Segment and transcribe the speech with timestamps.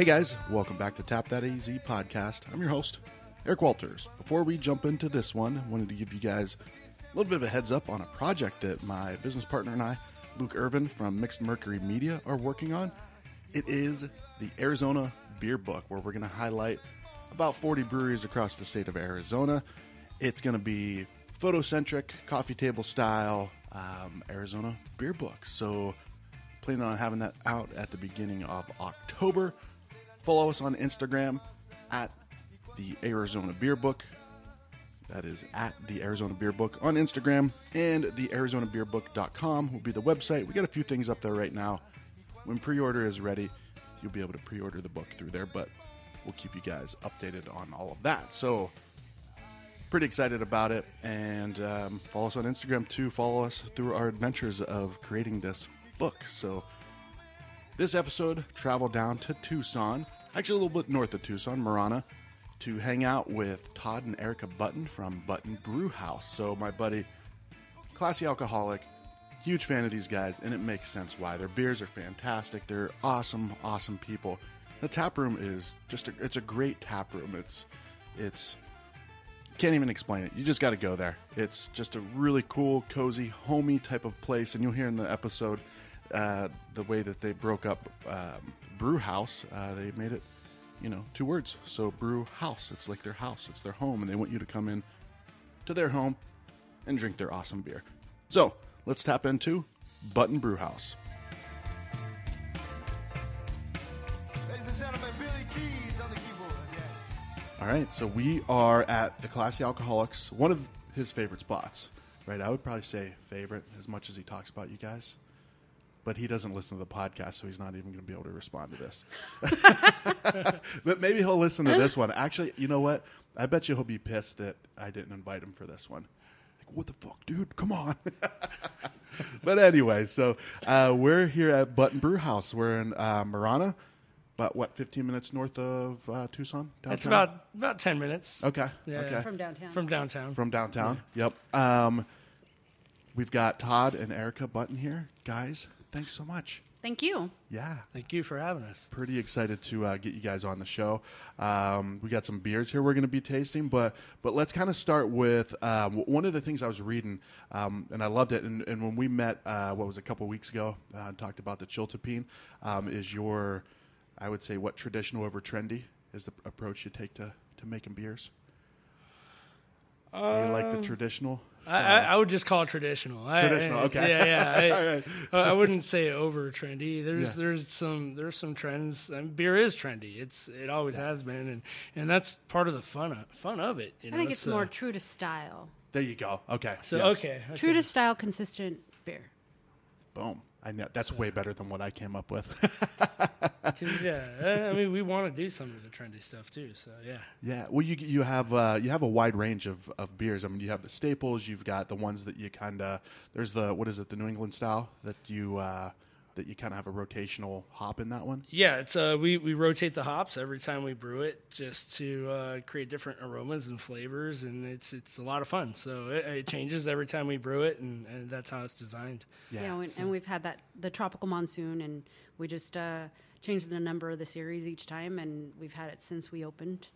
[0.00, 2.50] Hey guys, welcome back to Tap That AZ podcast.
[2.50, 3.00] I'm your host,
[3.44, 4.08] Eric Walters.
[4.16, 6.56] Before we jump into this one, I wanted to give you guys
[7.02, 9.82] a little bit of a heads up on a project that my business partner and
[9.82, 9.98] I,
[10.38, 12.90] Luke Irvin from Mixed Mercury Media, are working on.
[13.52, 14.08] It is
[14.40, 16.80] the Arizona Beer Book, where we're going to highlight
[17.30, 19.62] about 40 breweries across the state of Arizona.
[20.18, 21.06] It's going to be
[21.42, 25.44] photocentric, coffee table style um, Arizona beer book.
[25.44, 25.94] So,
[26.62, 29.52] planning on having that out at the beginning of October.
[30.22, 31.40] Follow us on Instagram
[31.90, 32.10] at
[32.76, 34.04] the Arizona Beer Book.
[35.08, 40.02] That is at the Arizona Beer Book on Instagram, and the ArizonaBeerBook.com will be the
[40.02, 40.46] website.
[40.46, 41.80] We got a few things up there right now.
[42.44, 43.50] When pre order is ready,
[44.02, 45.68] you'll be able to pre order the book through there, but
[46.24, 48.32] we'll keep you guys updated on all of that.
[48.32, 48.70] So,
[49.90, 50.84] pretty excited about it.
[51.02, 53.10] And um, follow us on Instagram too.
[53.10, 55.66] Follow us through our adventures of creating this
[55.98, 56.16] book.
[56.28, 56.62] So,
[57.80, 62.04] this episode traveled down to Tucson, actually a little bit north of Tucson, Marana,
[62.58, 66.30] to hang out with Todd and Erica Button from Button Brew House.
[66.30, 67.06] So, my buddy,
[67.94, 68.82] classy alcoholic,
[69.42, 71.38] huge fan of these guys, and it makes sense why.
[71.38, 72.66] Their beers are fantastic.
[72.66, 74.38] They're awesome, awesome people.
[74.82, 77.34] The tap room is just a, it's a great tap room.
[77.34, 77.64] It's
[78.18, 78.58] it's
[79.56, 80.32] can't even explain it.
[80.36, 81.16] You just got to go there.
[81.34, 85.10] It's just a really cool, cozy, homey type of place, and you'll hear in the
[85.10, 85.60] episode
[86.12, 89.44] uh, the way that they broke up um, Brew House.
[89.52, 90.22] Uh, they made it,
[90.80, 91.56] you know, two words.
[91.64, 92.70] So Brew House.
[92.72, 93.48] It's like their house.
[93.50, 94.82] It's their home, and they want you to come in
[95.66, 96.16] to their home
[96.86, 97.82] and drink their awesome beer.
[98.28, 98.54] So
[98.86, 99.64] let's tap into
[100.14, 100.96] Button Brew House.
[104.48, 106.72] Ladies and gentlemen, Billy Keys on the keyboards.
[106.72, 106.80] Yeah.
[107.60, 111.90] All right, so we are at the Classy Alcoholics, one of his favorite spots,
[112.26, 112.40] right?
[112.40, 115.14] I would probably say favorite as much as he talks about you guys,
[116.04, 118.24] but he doesn't listen to the podcast, so he's not even going to be able
[118.24, 119.04] to respond to this.
[120.84, 122.10] but maybe he'll listen to this one.
[122.12, 123.04] Actually, you know what?
[123.36, 126.06] I bet you he'll be pissed that I didn't invite him for this one.
[126.58, 127.54] Like, what the fuck, dude?
[127.56, 127.96] Come on.
[129.44, 132.54] but anyway, so uh, we're here at Button Brew House.
[132.54, 133.74] We're in uh, Marana,
[134.36, 136.70] about what, 15 minutes north of uh, Tucson?
[136.84, 138.66] It's about about ten minutes Okay.
[138.86, 139.00] Yeah.
[139.00, 139.22] Okay.
[139.22, 139.72] From downtown.
[139.72, 140.34] from downtown.
[140.34, 141.02] From downtown.
[141.14, 141.34] Yep.
[141.54, 142.06] Um,
[143.14, 145.66] we've got Todd and Erica Button here, guys.
[145.92, 146.62] Thanks so much.
[146.82, 147.30] Thank you.
[147.50, 147.76] Yeah.
[147.92, 148.88] Thank you for having us.
[148.90, 151.02] Pretty excited to uh, get you guys on the show.
[151.38, 154.70] Um, we got some beers here we're going to be tasting, but but let's kind
[154.70, 157.20] of start with um, one of the things I was reading,
[157.52, 158.44] um, and I loved it.
[158.44, 161.38] And, and when we met, uh, what was it, a couple weeks ago, uh, talked
[161.38, 162.24] about the Chiltepin,
[162.62, 163.62] um, is your,
[164.16, 165.82] I would say, what traditional over trendy
[166.14, 168.30] is the approach you take to to making beers.
[170.14, 171.40] You like the um, traditional?
[171.66, 173.24] I, I, I would just call it traditional.
[173.26, 174.08] Traditional, I- okay.
[174.08, 174.52] Yeah, yeah.
[174.52, 175.04] I, All right.
[175.32, 177.04] I- I wouldn't say over trendy.
[177.04, 177.32] There's Yeah.
[177.36, 179.10] there's some there's some trends.
[179.10, 180.20] I mean, beer is trendy.
[180.20, 181.62] It's it always has been, and,
[181.94, 183.94] and that's part of the fun of, fun of it.
[184.00, 184.16] You I know?
[184.18, 185.68] think it's so, more true to style.
[185.92, 186.40] There you go.
[186.48, 186.76] Okay.
[186.82, 187.18] So yes.
[187.18, 187.56] okay, okay.
[187.56, 189.30] True to style, consistent beer.
[190.14, 190.40] Boom.
[190.62, 192.46] I know that's way better than what I came up with.
[194.02, 196.70] yeah, I- I mean, we want to do some of the trendy stuff too.
[196.74, 197.18] So yeah.
[197.42, 197.66] yeah.
[197.70, 200.44] Well, you you have uh, you have a wide range of, of beers.
[200.44, 201.46] I mean, you have the staples.
[201.48, 203.00] You've got the ones that you kind of
[203.34, 205.90] there's the what is it the New England style that you uh,
[206.40, 208.42] that you kind of have a rotational hop in that one.
[208.48, 212.30] Yeah, it's uh, we we rotate the hops every time we brew it, just to
[212.30, 215.74] uh, create different aromas and flavors, and it's it's a lot of fun.
[215.74, 219.26] So it, it changes every time we brew it, and, and that's how it's designed.
[219.50, 219.60] Yeah.
[219.60, 222.02] You know, and, and we've had that the tropical monsoon, and
[222.38, 223.04] we just uh,
[223.42, 226.88] changed the number of the series each time, and we've had it since we opened,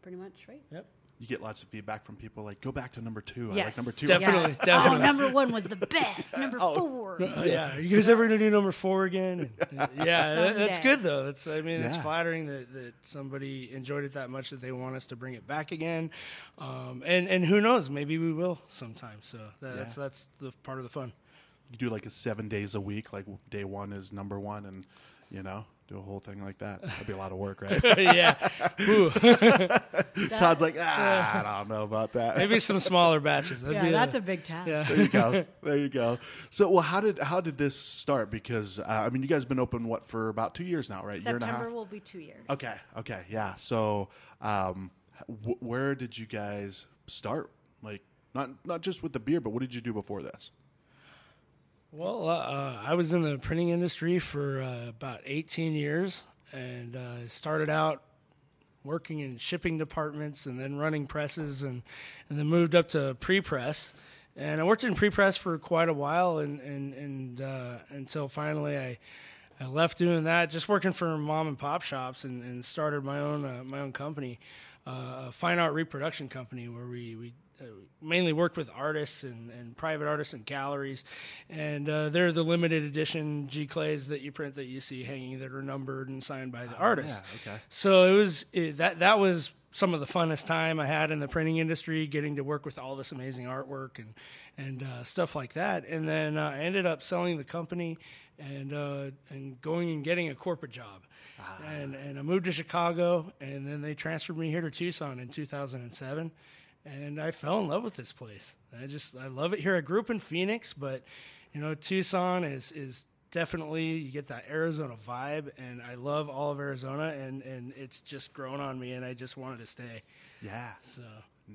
[0.00, 0.62] pretty much, right?
[0.72, 0.86] Yep,
[1.20, 3.52] You get lots of feedback from people like, go back to number two.
[3.52, 4.06] I like number two.
[4.06, 4.52] Definitely.
[4.52, 4.58] Yes.
[4.64, 5.00] definitely.
[5.02, 6.34] Oh, number one was the best.
[6.34, 6.74] Number Oh.
[6.78, 7.22] four.
[7.22, 9.50] Uh, yeah, are you guys ever gonna do number four again?
[9.70, 11.28] And, yeah, that- that's good though.
[11.28, 14.96] It's I mean, it's flattering that, that somebody enjoyed it that much that they want
[14.96, 16.10] us to bring it back again,
[16.58, 19.18] um, and and who knows, maybe we will sometime.
[19.20, 21.12] So that, that's that's the part of the fun.
[21.70, 23.12] You do like a seven days a week.
[23.12, 24.86] Like day one is number one, and
[25.30, 26.80] you know do a whole thing like that.
[26.86, 27.82] That'd be a lot of work, right?
[27.98, 28.48] yeah,
[28.88, 29.10] Ooh,
[30.36, 32.36] Todd's like, ah, I don't know about that.
[32.36, 33.62] maybe some smaller batches.
[33.62, 34.68] That'd Yeah, be that's a big task.
[34.68, 34.84] yeah.
[34.84, 35.44] there you go.
[35.62, 36.18] There you go.
[36.50, 38.30] So, well, how did how did this start?
[38.30, 41.04] Because uh, I mean, you guys have been open what for about two years now,
[41.04, 41.20] right?
[41.22, 41.56] Year and a half.
[41.56, 42.44] September will be two years.
[42.48, 42.74] Okay.
[42.98, 43.22] Okay.
[43.28, 43.56] Yeah.
[43.56, 44.08] So,
[44.40, 44.90] um,
[45.28, 47.50] w- where did you guys start?
[47.82, 48.02] Like,
[48.34, 50.52] not not just with the beer, but what did you do before this?
[51.92, 56.22] Well, uh, uh, I was in the printing industry for uh, about 18 years
[56.52, 58.00] and uh, started out
[58.84, 61.82] working in shipping departments and then running presses and,
[62.28, 63.92] and then moved up to pre-press.
[64.36, 68.78] And I worked in pre-press for quite a while and, and, and uh, until finally
[68.78, 68.98] I,
[69.58, 73.18] I left doing that, just working for mom and pop shops, and, and started my
[73.18, 74.38] own uh, my own company,
[74.86, 77.34] uh, a fine art reproduction company, where we we
[78.02, 81.04] mainly worked with artists and, and private artists and galleries,
[81.48, 85.52] and uh, they're the limited edition giclées that you print that you see hanging that
[85.52, 87.18] are numbered and signed by the artist.
[87.18, 87.62] yeah, okay.
[87.68, 91.20] So it was it, that that was some of the funnest time I had in
[91.20, 94.14] the printing industry, getting to work with all this amazing artwork and
[94.58, 95.86] and uh, stuff like that.
[95.86, 97.98] And then uh, I ended up selling the company
[98.38, 101.02] and uh, and going and getting a corporate job.
[101.66, 105.28] And and I moved to Chicago, and then they transferred me here to Tucson in
[105.28, 106.30] 2007.
[106.84, 108.54] And I fell in love with this place.
[108.80, 109.76] I just I love it here.
[109.76, 111.02] I grew up in Phoenix, but
[111.52, 116.50] you know Tucson is is definitely you get that Arizona vibe, and I love all
[116.50, 120.02] of Arizona, and and it's just grown on me, and I just wanted to stay.
[120.42, 120.72] Yeah.
[120.82, 121.02] So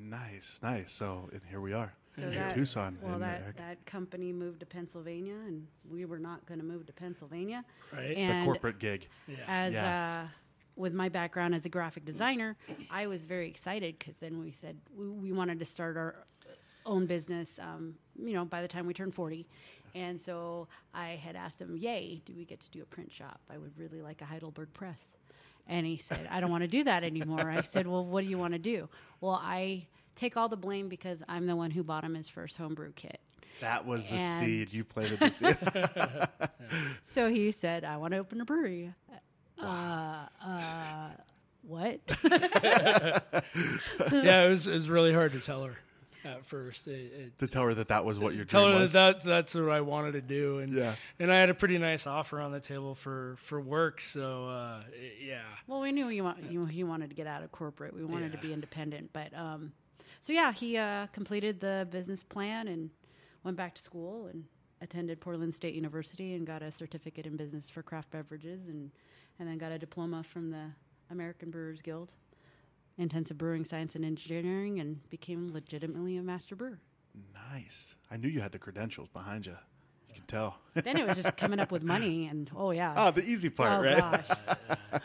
[0.04, 0.92] Nice, nice.
[0.92, 2.98] So, and here we are So in that, Tucson.
[3.02, 6.86] Well, and, that, that company moved to Pennsylvania, and we were not going to move
[6.88, 7.64] to Pennsylvania.
[7.94, 9.08] right, the corporate gig.
[9.28, 10.26] yeah, as Yeah.
[10.26, 10.28] uh,
[10.76, 12.58] with my background as a graphic designer,
[12.92, 16.16] I was very excited because then we said we, we wanted to start our
[16.86, 17.58] own business.
[17.60, 19.48] Um, you know, by the time we turned forty,
[19.94, 23.40] and so I had asked him, "Yay, do we get to do a print shop?
[23.50, 25.00] I would really like a Heidelberg press."
[25.68, 28.30] And he said, "I don't want to do that anymore." I said, "Well, what do
[28.30, 28.88] you want to do?"
[29.22, 32.56] Well, I take all the blame because I'm the one who bought him his first
[32.58, 33.20] homebrew kit.
[33.62, 35.20] That was the And- seed you planted.
[35.20, 35.58] The seed.
[37.04, 38.94] So he said, "I want to open a brewery."
[39.66, 41.10] Uh, uh,
[41.64, 42.00] what?
[44.12, 44.44] yeah.
[44.46, 45.76] It was it was really hard to tell her
[46.24, 46.88] at first.
[46.88, 48.92] It, it, to tell her that that was what your tell dream her was.
[48.94, 50.96] that, that that's what I wanted to do, and Yeah.
[51.20, 54.02] and I had a pretty nice offer on the table for for work.
[54.02, 57.44] So uh, it- yeah, Well, we knew he, wa- he, he wanted to get out
[57.44, 57.94] of corporate.
[57.96, 58.40] We wanted Yeah.
[58.42, 59.12] to be independent.
[59.14, 59.72] But um,
[60.22, 62.90] so, yeah, he uh, completed the business plan and
[63.44, 64.44] went back to school and
[64.82, 68.92] attended Portland State University and got a certificate in business for craft beverages and,
[69.40, 70.66] and then got a diploma from the
[71.12, 72.12] American Brewers Guild,
[72.98, 76.80] intensive brewing science and engineering, and became legitimately a master brewer.
[77.52, 77.96] nice.
[78.12, 79.56] I knew you had the credentials behind you.
[80.10, 80.58] You can tell.
[80.74, 82.94] then it was just coming up with money, and oh, yeah.
[82.96, 83.98] Ah, the easy part, oh, right?
[83.98, 84.28] gosh.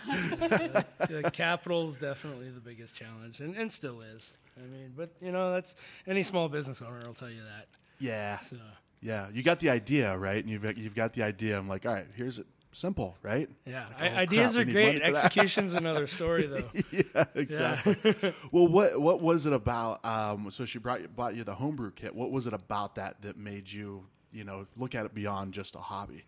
[1.09, 4.33] the capital is definitely the biggest challenge, and, and still is.
[4.57, 5.75] I mean, but you know, that's
[6.07, 7.67] any small business owner will tell you that.
[7.99, 8.39] Yeah.
[8.41, 8.57] So
[9.01, 9.29] Yeah.
[9.33, 10.43] You got the idea, right?
[10.43, 11.59] And you've got, you've got the idea.
[11.59, 12.47] I'm like, all right, here's it.
[12.73, 13.49] Simple, right?
[13.67, 14.87] yeah, Like, oh, ideas crap, are great.
[14.87, 15.25] money for that.
[15.25, 16.71] Execution's another story, though.
[16.93, 17.97] yeah, exactly.
[18.53, 20.05] well, what what was it about?
[20.05, 22.15] Um, so she brought you, bought you the homebrew kit.
[22.15, 25.75] What was it about that that made you, you know, look at it beyond just
[25.75, 26.25] a hobby?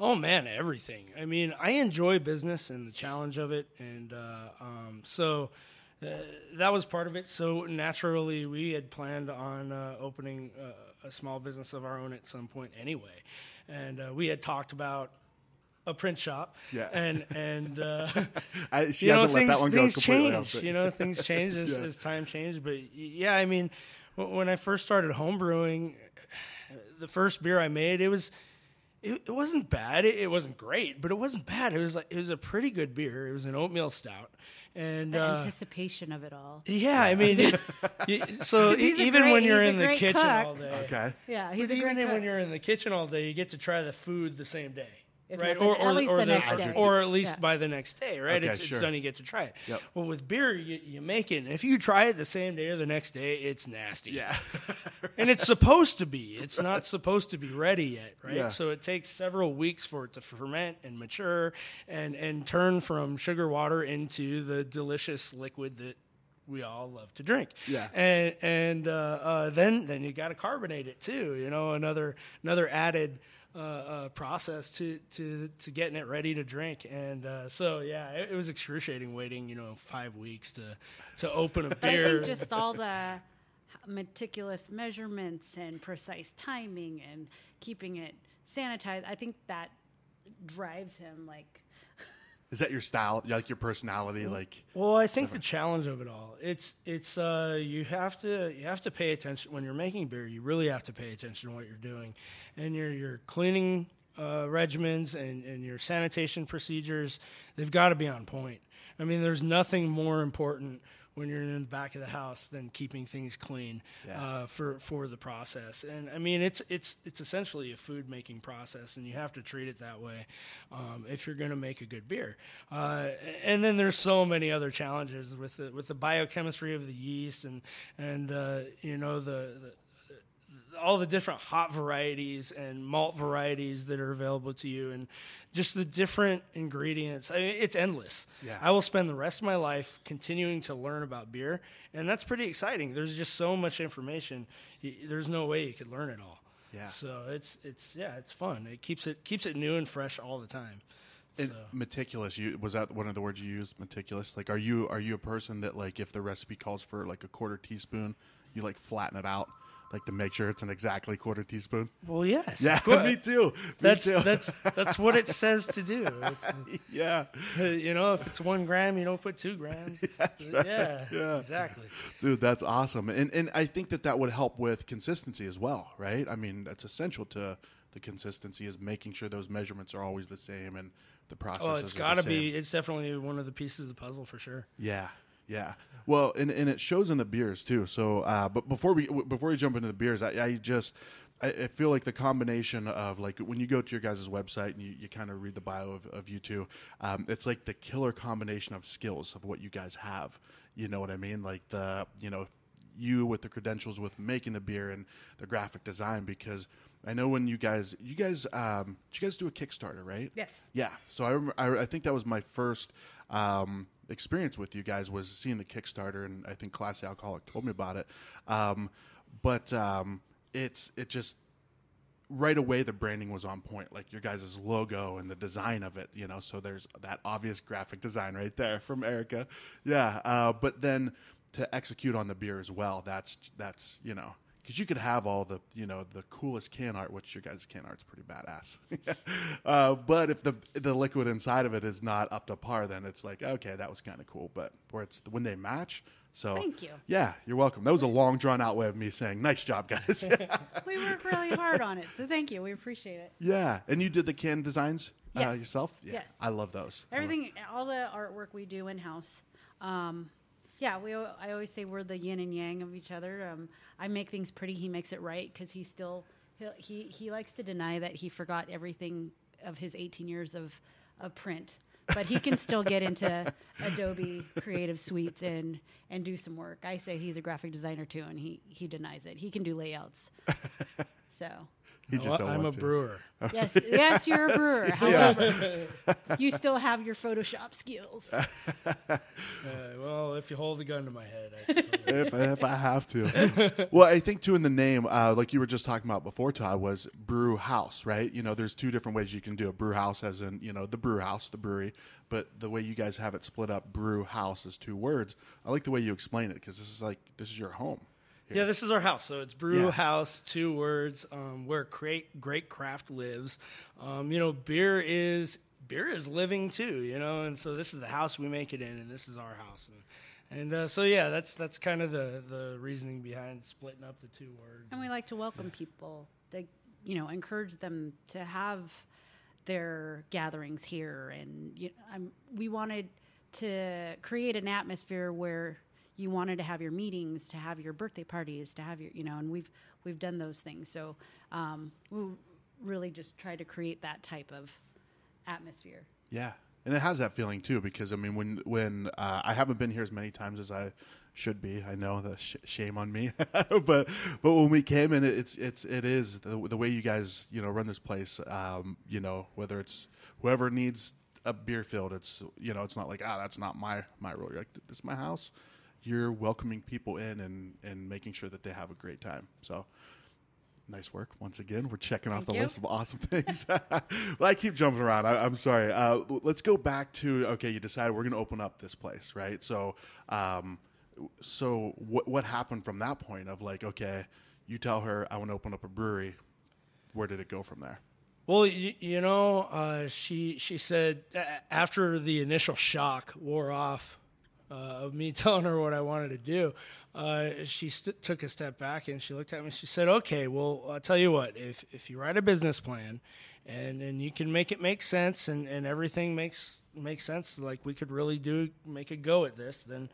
[0.00, 1.06] Oh man, everything.
[1.20, 5.50] I mean, I enjoy business and the challenge of it, and uh, um, so
[6.02, 6.06] uh,
[6.54, 7.28] that was part of it.
[7.28, 12.12] So naturally, we had planned on uh, opening uh, a small business of our own
[12.14, 13.22] at some point anyway,
[13.68, 15.10] and uh, we had talked about
[15.86, 16.56] a print shop.
[16.72, 16.88] Yeah.
[16.92, 17.78] and and.
[17.78, 18.08] Uh,
[18.72, 20.30] I, she you know, hasn't let things, that one go things completely.
[20.32, 20.56] change.
[20.56, 21.84] off, You know, things change as, Yeah.
[21.84, 22.58] as time changes.
[22.58, 23.70] But yeah, I mean,
[24.16, 25.94] w- when I first started homebrewing,
[27.00, 28.30] the first beer I made, it was.
[29.02, 30.04] It, it wasn't bad.
[30.04, 31.74] It, it wasn't great, but it wasn't bad.
[31.74, 33.28] It was like it was a pretty good beer.
[33.28, 34.30] It was an oatmeal stout,
[34.74, 36.64] and the uh, anticipation of it all.
[36.66, 37.38] yeah, I mean,
[38.08, 40.24] you- so 'Cause he's e- a even great- when you're in the kitchen cook.
[40.24, 41.12] all day, okay.
[41.28, 43.34] Yeah, He's he's a even great then when you're in the kitchen all day, you
[43.34, 44.88] get to try the food the same day,
[45.28, 45.58] If right?
[45.58, 46.72] not the- or or, at least or the next day.
[46.76, 47.40] or at least Yeah.
[47.40, 48.42] by the next day, right?
[48.42, 48.78] Okay, it's, sure.
[48.78, 48.94] it's done.
[48.94, 49.54] You get to try it.
[49.66, 49.80] Yep.
[49.94, 52.68] Well, with beer, you, you make it, and if you try it the same day
[52.68, 54.12] or the next day, it's nasty.
[54.12, 54.36] Yeah.
[55.18, 56.36] and it's supposed to be.
[56.40, 58.34] It's not supposed to be ready yet, right?
[58.34, 58.48] Yeah.
[58.50, 61.52] So it takes several weeks for it to ferment and mature
[61.88, 65.96] and and turn from sugar water into the delicious liquid that
[66.46, 67.50] we all love to drink.
[67.66, 67.88] Yeah.
[67.92, 71.34] And and uh, uh, then then you got to carbonate it too.
[71.34, 72.14] You know, another
[72.44, 73.18] another added.
[73.56, 78.10] Uh, uh, process to, to to getting it ready to drink, and uh, so yeah,
[78.10, 80.76] it, it was excruciating waiting, you know, five weeks to
[81.16, 83.14] to open a But I think just all the
[83.86, 87.28] meticulous measurements and precise timing and
[87.60, 88.14] keeping it
[88.54, 89.70] sanitized, I think that
[90.44, 91.26] drives him.
[91.26, 91.62] Like,
[92.52, 93.22] Is that your style?
[93.26, 94.26] Like your personality?
[94.26, 98.54] Like Well, I think the challenge of it all, it's it's uh, you have to
[98.56, 100.26] you have to pay attention when you're making beer.
[100.26, 102.14] You really have to pay attention to what you're doing,
[102.56, 103.86] and your your cleaning
[104.16, 107.18] uh, regimens and and your sanitation procedures.
[107.56, 108.60] They've got to be on point.
[108.98, 110.80] I mean, there's nothing more important
[111.16, 114.22] when you're in the back of the house than keeping things clean Yeah.
[114.22, 115.82] uh, for for the process.
[115.82, 119.42] And I mean, it's it's it's essentially a food making process, and you have to
[119.42, 120.26] treat it that way
[120.70, 122.36] um, if you're going to make a good beer.
[122.70, 123.08] Uh,
[123.42, 127.44] and then there's so many other challenges with the with the biochemistry of the yeast
[127.44, 127.62] and
[127.98, 129.72] and uh, you know the, the
[130.76, 135.08] all the different hop varieties and malt varieties that are available to you, and
[135.52, 137.30] just the different ingredients.
[137.30, 138.26] I mean, it's endless.
[138.44, 138.58] Yeah.
[138.60, 141.60] I will spend the rest of my life continuing to learn about beer,
[141.94, 142.94] and that's pretty exciting.
[142.94, 144.46] There's just so much information.
[145.08, 146.40] There's no way you could learn it all.
[146.72, 146.88] Yeah.
[146.88, 148.68] So it's it's yeah, it's fun.
[148.70, 150.80] It keeps it keeps it new and fresh all the time.
[151.38, 152.38] So- meticulous.
[152.38, 153.78] You was that one of the words you used?
[153.78, 154.36] Meticulous.
[154.36, 157.24] Like, are you are you a person that like if the recipe calls for like
[157.24, 158.14] a quarter teaspoon,
[158.54, 159.48] you like flatten it out,
[159.92, 161.88] like to make sure it's an exactly quarter teaspoon?
[162.06, 162.60] Well, yes.
[162.60, 163.46] Yeah, me too.
[163.46, 164.20] Me That's too.
[164.22, 166.06] that's that's what it says to do.
[166.90, 167.26] Yeah,
[167.58, 170.00] you know, if it's one gram, you don't put two grams.
[170.18, 171.38] That's Yeah, Yeah.
[171.38, 171.84] exactly.
[172.20, 173.08] dude, that's awesome.
[173.10, 176.26] And and I think that that would help with consistency as well, right?
[176.28, 177.58] I mean, that's essential to
[177.92, 180.90] the consistency is making sure those measurements are always the same and
[181.28, 181.66] the oh, process.
[181.66, 182.48] Well, it's got to be.
[182.48, 184.66] It's definitely one of the pieces of the puzzle for sure.
[184.78, 185.08] Yeah,
[185.46, 185.74] yeah.
[186.06, 187.86] Well, and, and it shows in the beers too.
[187.86, 190.94] So, uh, but before we before we jump into the beers, I, I just
[191.42, 194.74] I, I feel like the combination of like when you go to your guys' website
[194.74, 196.66] and you, you kind of read the bio of, of you two,
[197.00, 200.38] um, it's like the killer combination of skills of what you guys have.
[200.76, 201.42] You know what I mean?
[201.42, 202.46] Like the you know
[202.98, 205.04] you with the credentials with making the beer and
[205.38, 206.68] the graphic design because
[207.06, 210.30] I know when you guys you guys um, did you guys do a Kickstarter right?
[210.34, 210.50] Yes.
[210.72, 210.90] Yeah.
[211.08, 212.92] So I, remember, I, I think that was my first
[213.30, 217.64] um, experience with you guys was seeing the Kickstarter, and I think Classy Alcoholic told
[217.64, 218.06] me about it.
[218.48, 218.90] Um,
[219.42, 220.20] but um,
[220.52, 221.36] it's it just
[222.28, 225.96] right away the branding was on point, like your guys' logo and the design of
[225.96, 226.10] it.
[226.14, 229.46] You know, so there's that obvious graphic design right there from Erica.
[229.84, 230.20] Yeah.
[230.24, 231.12] Uh, but then
[231.52, 234.34] to execute on the beer as well, that's that's you know
[234.66, 237.64] because you could have all the you know the coolest can art, which your guys'
[237.68, 238.78] can art's pretty badass.
[239.64, 243.04] uh, but if the the liquid inside of it is not up to par, then
[243.04, 244.50] it's like okay, that was kind of cool.
[244.54, 246.90] But where it's when they match, so Thank you.
[247.06, 247.84] Yeah, you're welcome.
[247.84, 250.28] That was a long drawn out way of me saying nice job, guys.
[250.86, 252.60] We work really hard on it, so thank you.
[252.62, 253.32] We appreciate it.
[253.38, 255.92] yeah, and you did the can designs uh, yourself.
[256.04, 256.32] Yeah, Yes.
[256.40, 257.06] I love those.
[257.12, 259.42] I love- Everything, all the artwork we do in house.
[259.80, 260.30] Um,
[260.78, 261.14] yeah, we.
[261.14, 263.48] I always say we're the yin and yang of each other.
[263.50, 263.68] Um,
[263.98, 264.74] I make things pretty.
[264.74, 266.24] He makes it right because he still
[266.76, 269.30] he he likes to deny that he forgot everything
[269.64, 270.80] of his 18 years of
[271.20, 271.78] of print.
[272.14, 273.52] But he can still get into
[273.84, 275.80] Adobe Creative Suites and
[276.10, 276.84] and do some work.
[276.84, 279.38] I say he's a graphic designer too, and he he denies it.
[279.38, 280.30] He can do layouts.
[281.38, 281.50] So
[282.10, 282.78] He just Well, don't I'm a to.
[282.78, 283.18] brewer.
[283.52, 284.90] yes, yes, you're a brewer.
[284.94, 285.86] However,
[286.38, 288.32] you still have your Photoshop skills.
[289.08, 289.18] Uh,
[290.00, 292.00] well, if you hold the gun to my head, I suppose.
[292.06, 293.88] if, if I have to.
[293.90, 296.52] well, I think too in the name, uh, like you were just talking about before,
[296.52, 298.32] Todd, was brew house, right?
[298.32, 300.72] You know, there's two different ways you can do a Brew house, as in you
[300.72, 301.92] know the brew house, the brewery,
[302.28, 305.34] but the way you guys have it split up, brew house is two words.
[305.64, 308.00] I like the way you explain it because this is like this is your home.
[308.50, 309.24] Yeah, this is our house.
[309.24, 309.90] So it's Brew Yeah.
[309.90, 313.58] House, two words, um, where great great craft lives.
[314.00, 317.02] Um, you know, beer is beer is living too.
[317.02, 319.36] You know, and so this is the house we make it in, and this is
[319.36, 319.88] our house.
[320.50, 324.20] And, and uh, so yeah, that's that's kind of the the reasoning behind splitting up
[324.20, 324.86] the two words.
[324.92, 326.66] And we like to welcome people, They,
[327.04, 328.92] you know, encourage them to have
[329.64, 331.30] their gatherings here.
[331.30, 333.08] And you I'm, we wanted
[333.54, 335.78] to create an atmosphere where
[336.16, 339.24] you wanted to have your meetings, to have your birthday parties, to have your, you
[339.24, 339.70] know, and we've
[340.04, 340.88] we've done those things.
[340.88, 341.16] So
[341.52, 342.22] um, we
[342.82, 344.72] really just try to create that type of
[345.46, 346.02] atmosphere.
[346.30, 346.52] Yeah,
[346.84, 349.90] and it has that feeling too because I mean when when uh, I haven't been
[349.90, 350.92] here as many times as I
[351.36, 351.84] should be.
[351.86, 354.08] I know the sh- shame on me, but but
[354.42, 357.68] when we came in, it's it's it is the, the way you guys you know
[357.68, 358.40] run this place.
[358.46, 360.08] Um, you know whether it's
[360.40, 361.12] whoever needs
[361.44, 364.48] a beer field, it's you know it's not like ah that's not my my role.
[364.50, 365.50] You're like this is my house.
[366.06, 369.48] You're welcoming people in and and making sure that they have a great time.
[369.62, 369.86] So.
[370.88, 371.88] Nice work once again.
[371.88, 372.62] We're checking off Thank the you.
[372.62, 373.66] list of awesome things.
[373.90, 375.26] well, I keep jumping around.
[375.26, 375.92] I, I'm sorry.
[375.92, 377.70] Uh, let's go back to okay.
[377.70, 379.64] You decided we're going to open up this place, right?
[379.64, 379.96] So,
[380.28, 380.78] um,
[381.40, 384.26] so what what happened from that point of like, okay,
[384.68, 386.36] you tell her I want to open up a brewery.
[387.14, 387.98] Where did it go from there?
[388.46, 391.24] Well, you, you know, uh, she she said
[391.68, 394.20] after the initial shock wore off
[394.70, 396.72] uh, of me telling her what I wanted to do,
[397.14, 399.66] uh, she st- took a step back and she looked at me.
[399.66, 401.56] And she said, "Okay, well, I'll tell you what.
[401.56, 403.20] If if you write a business plan,
[403.64, 407.80] and and you can make it make sense, and, and everything makes makes sense, like
[407.84, 410.08] we could really do make a go at this, then."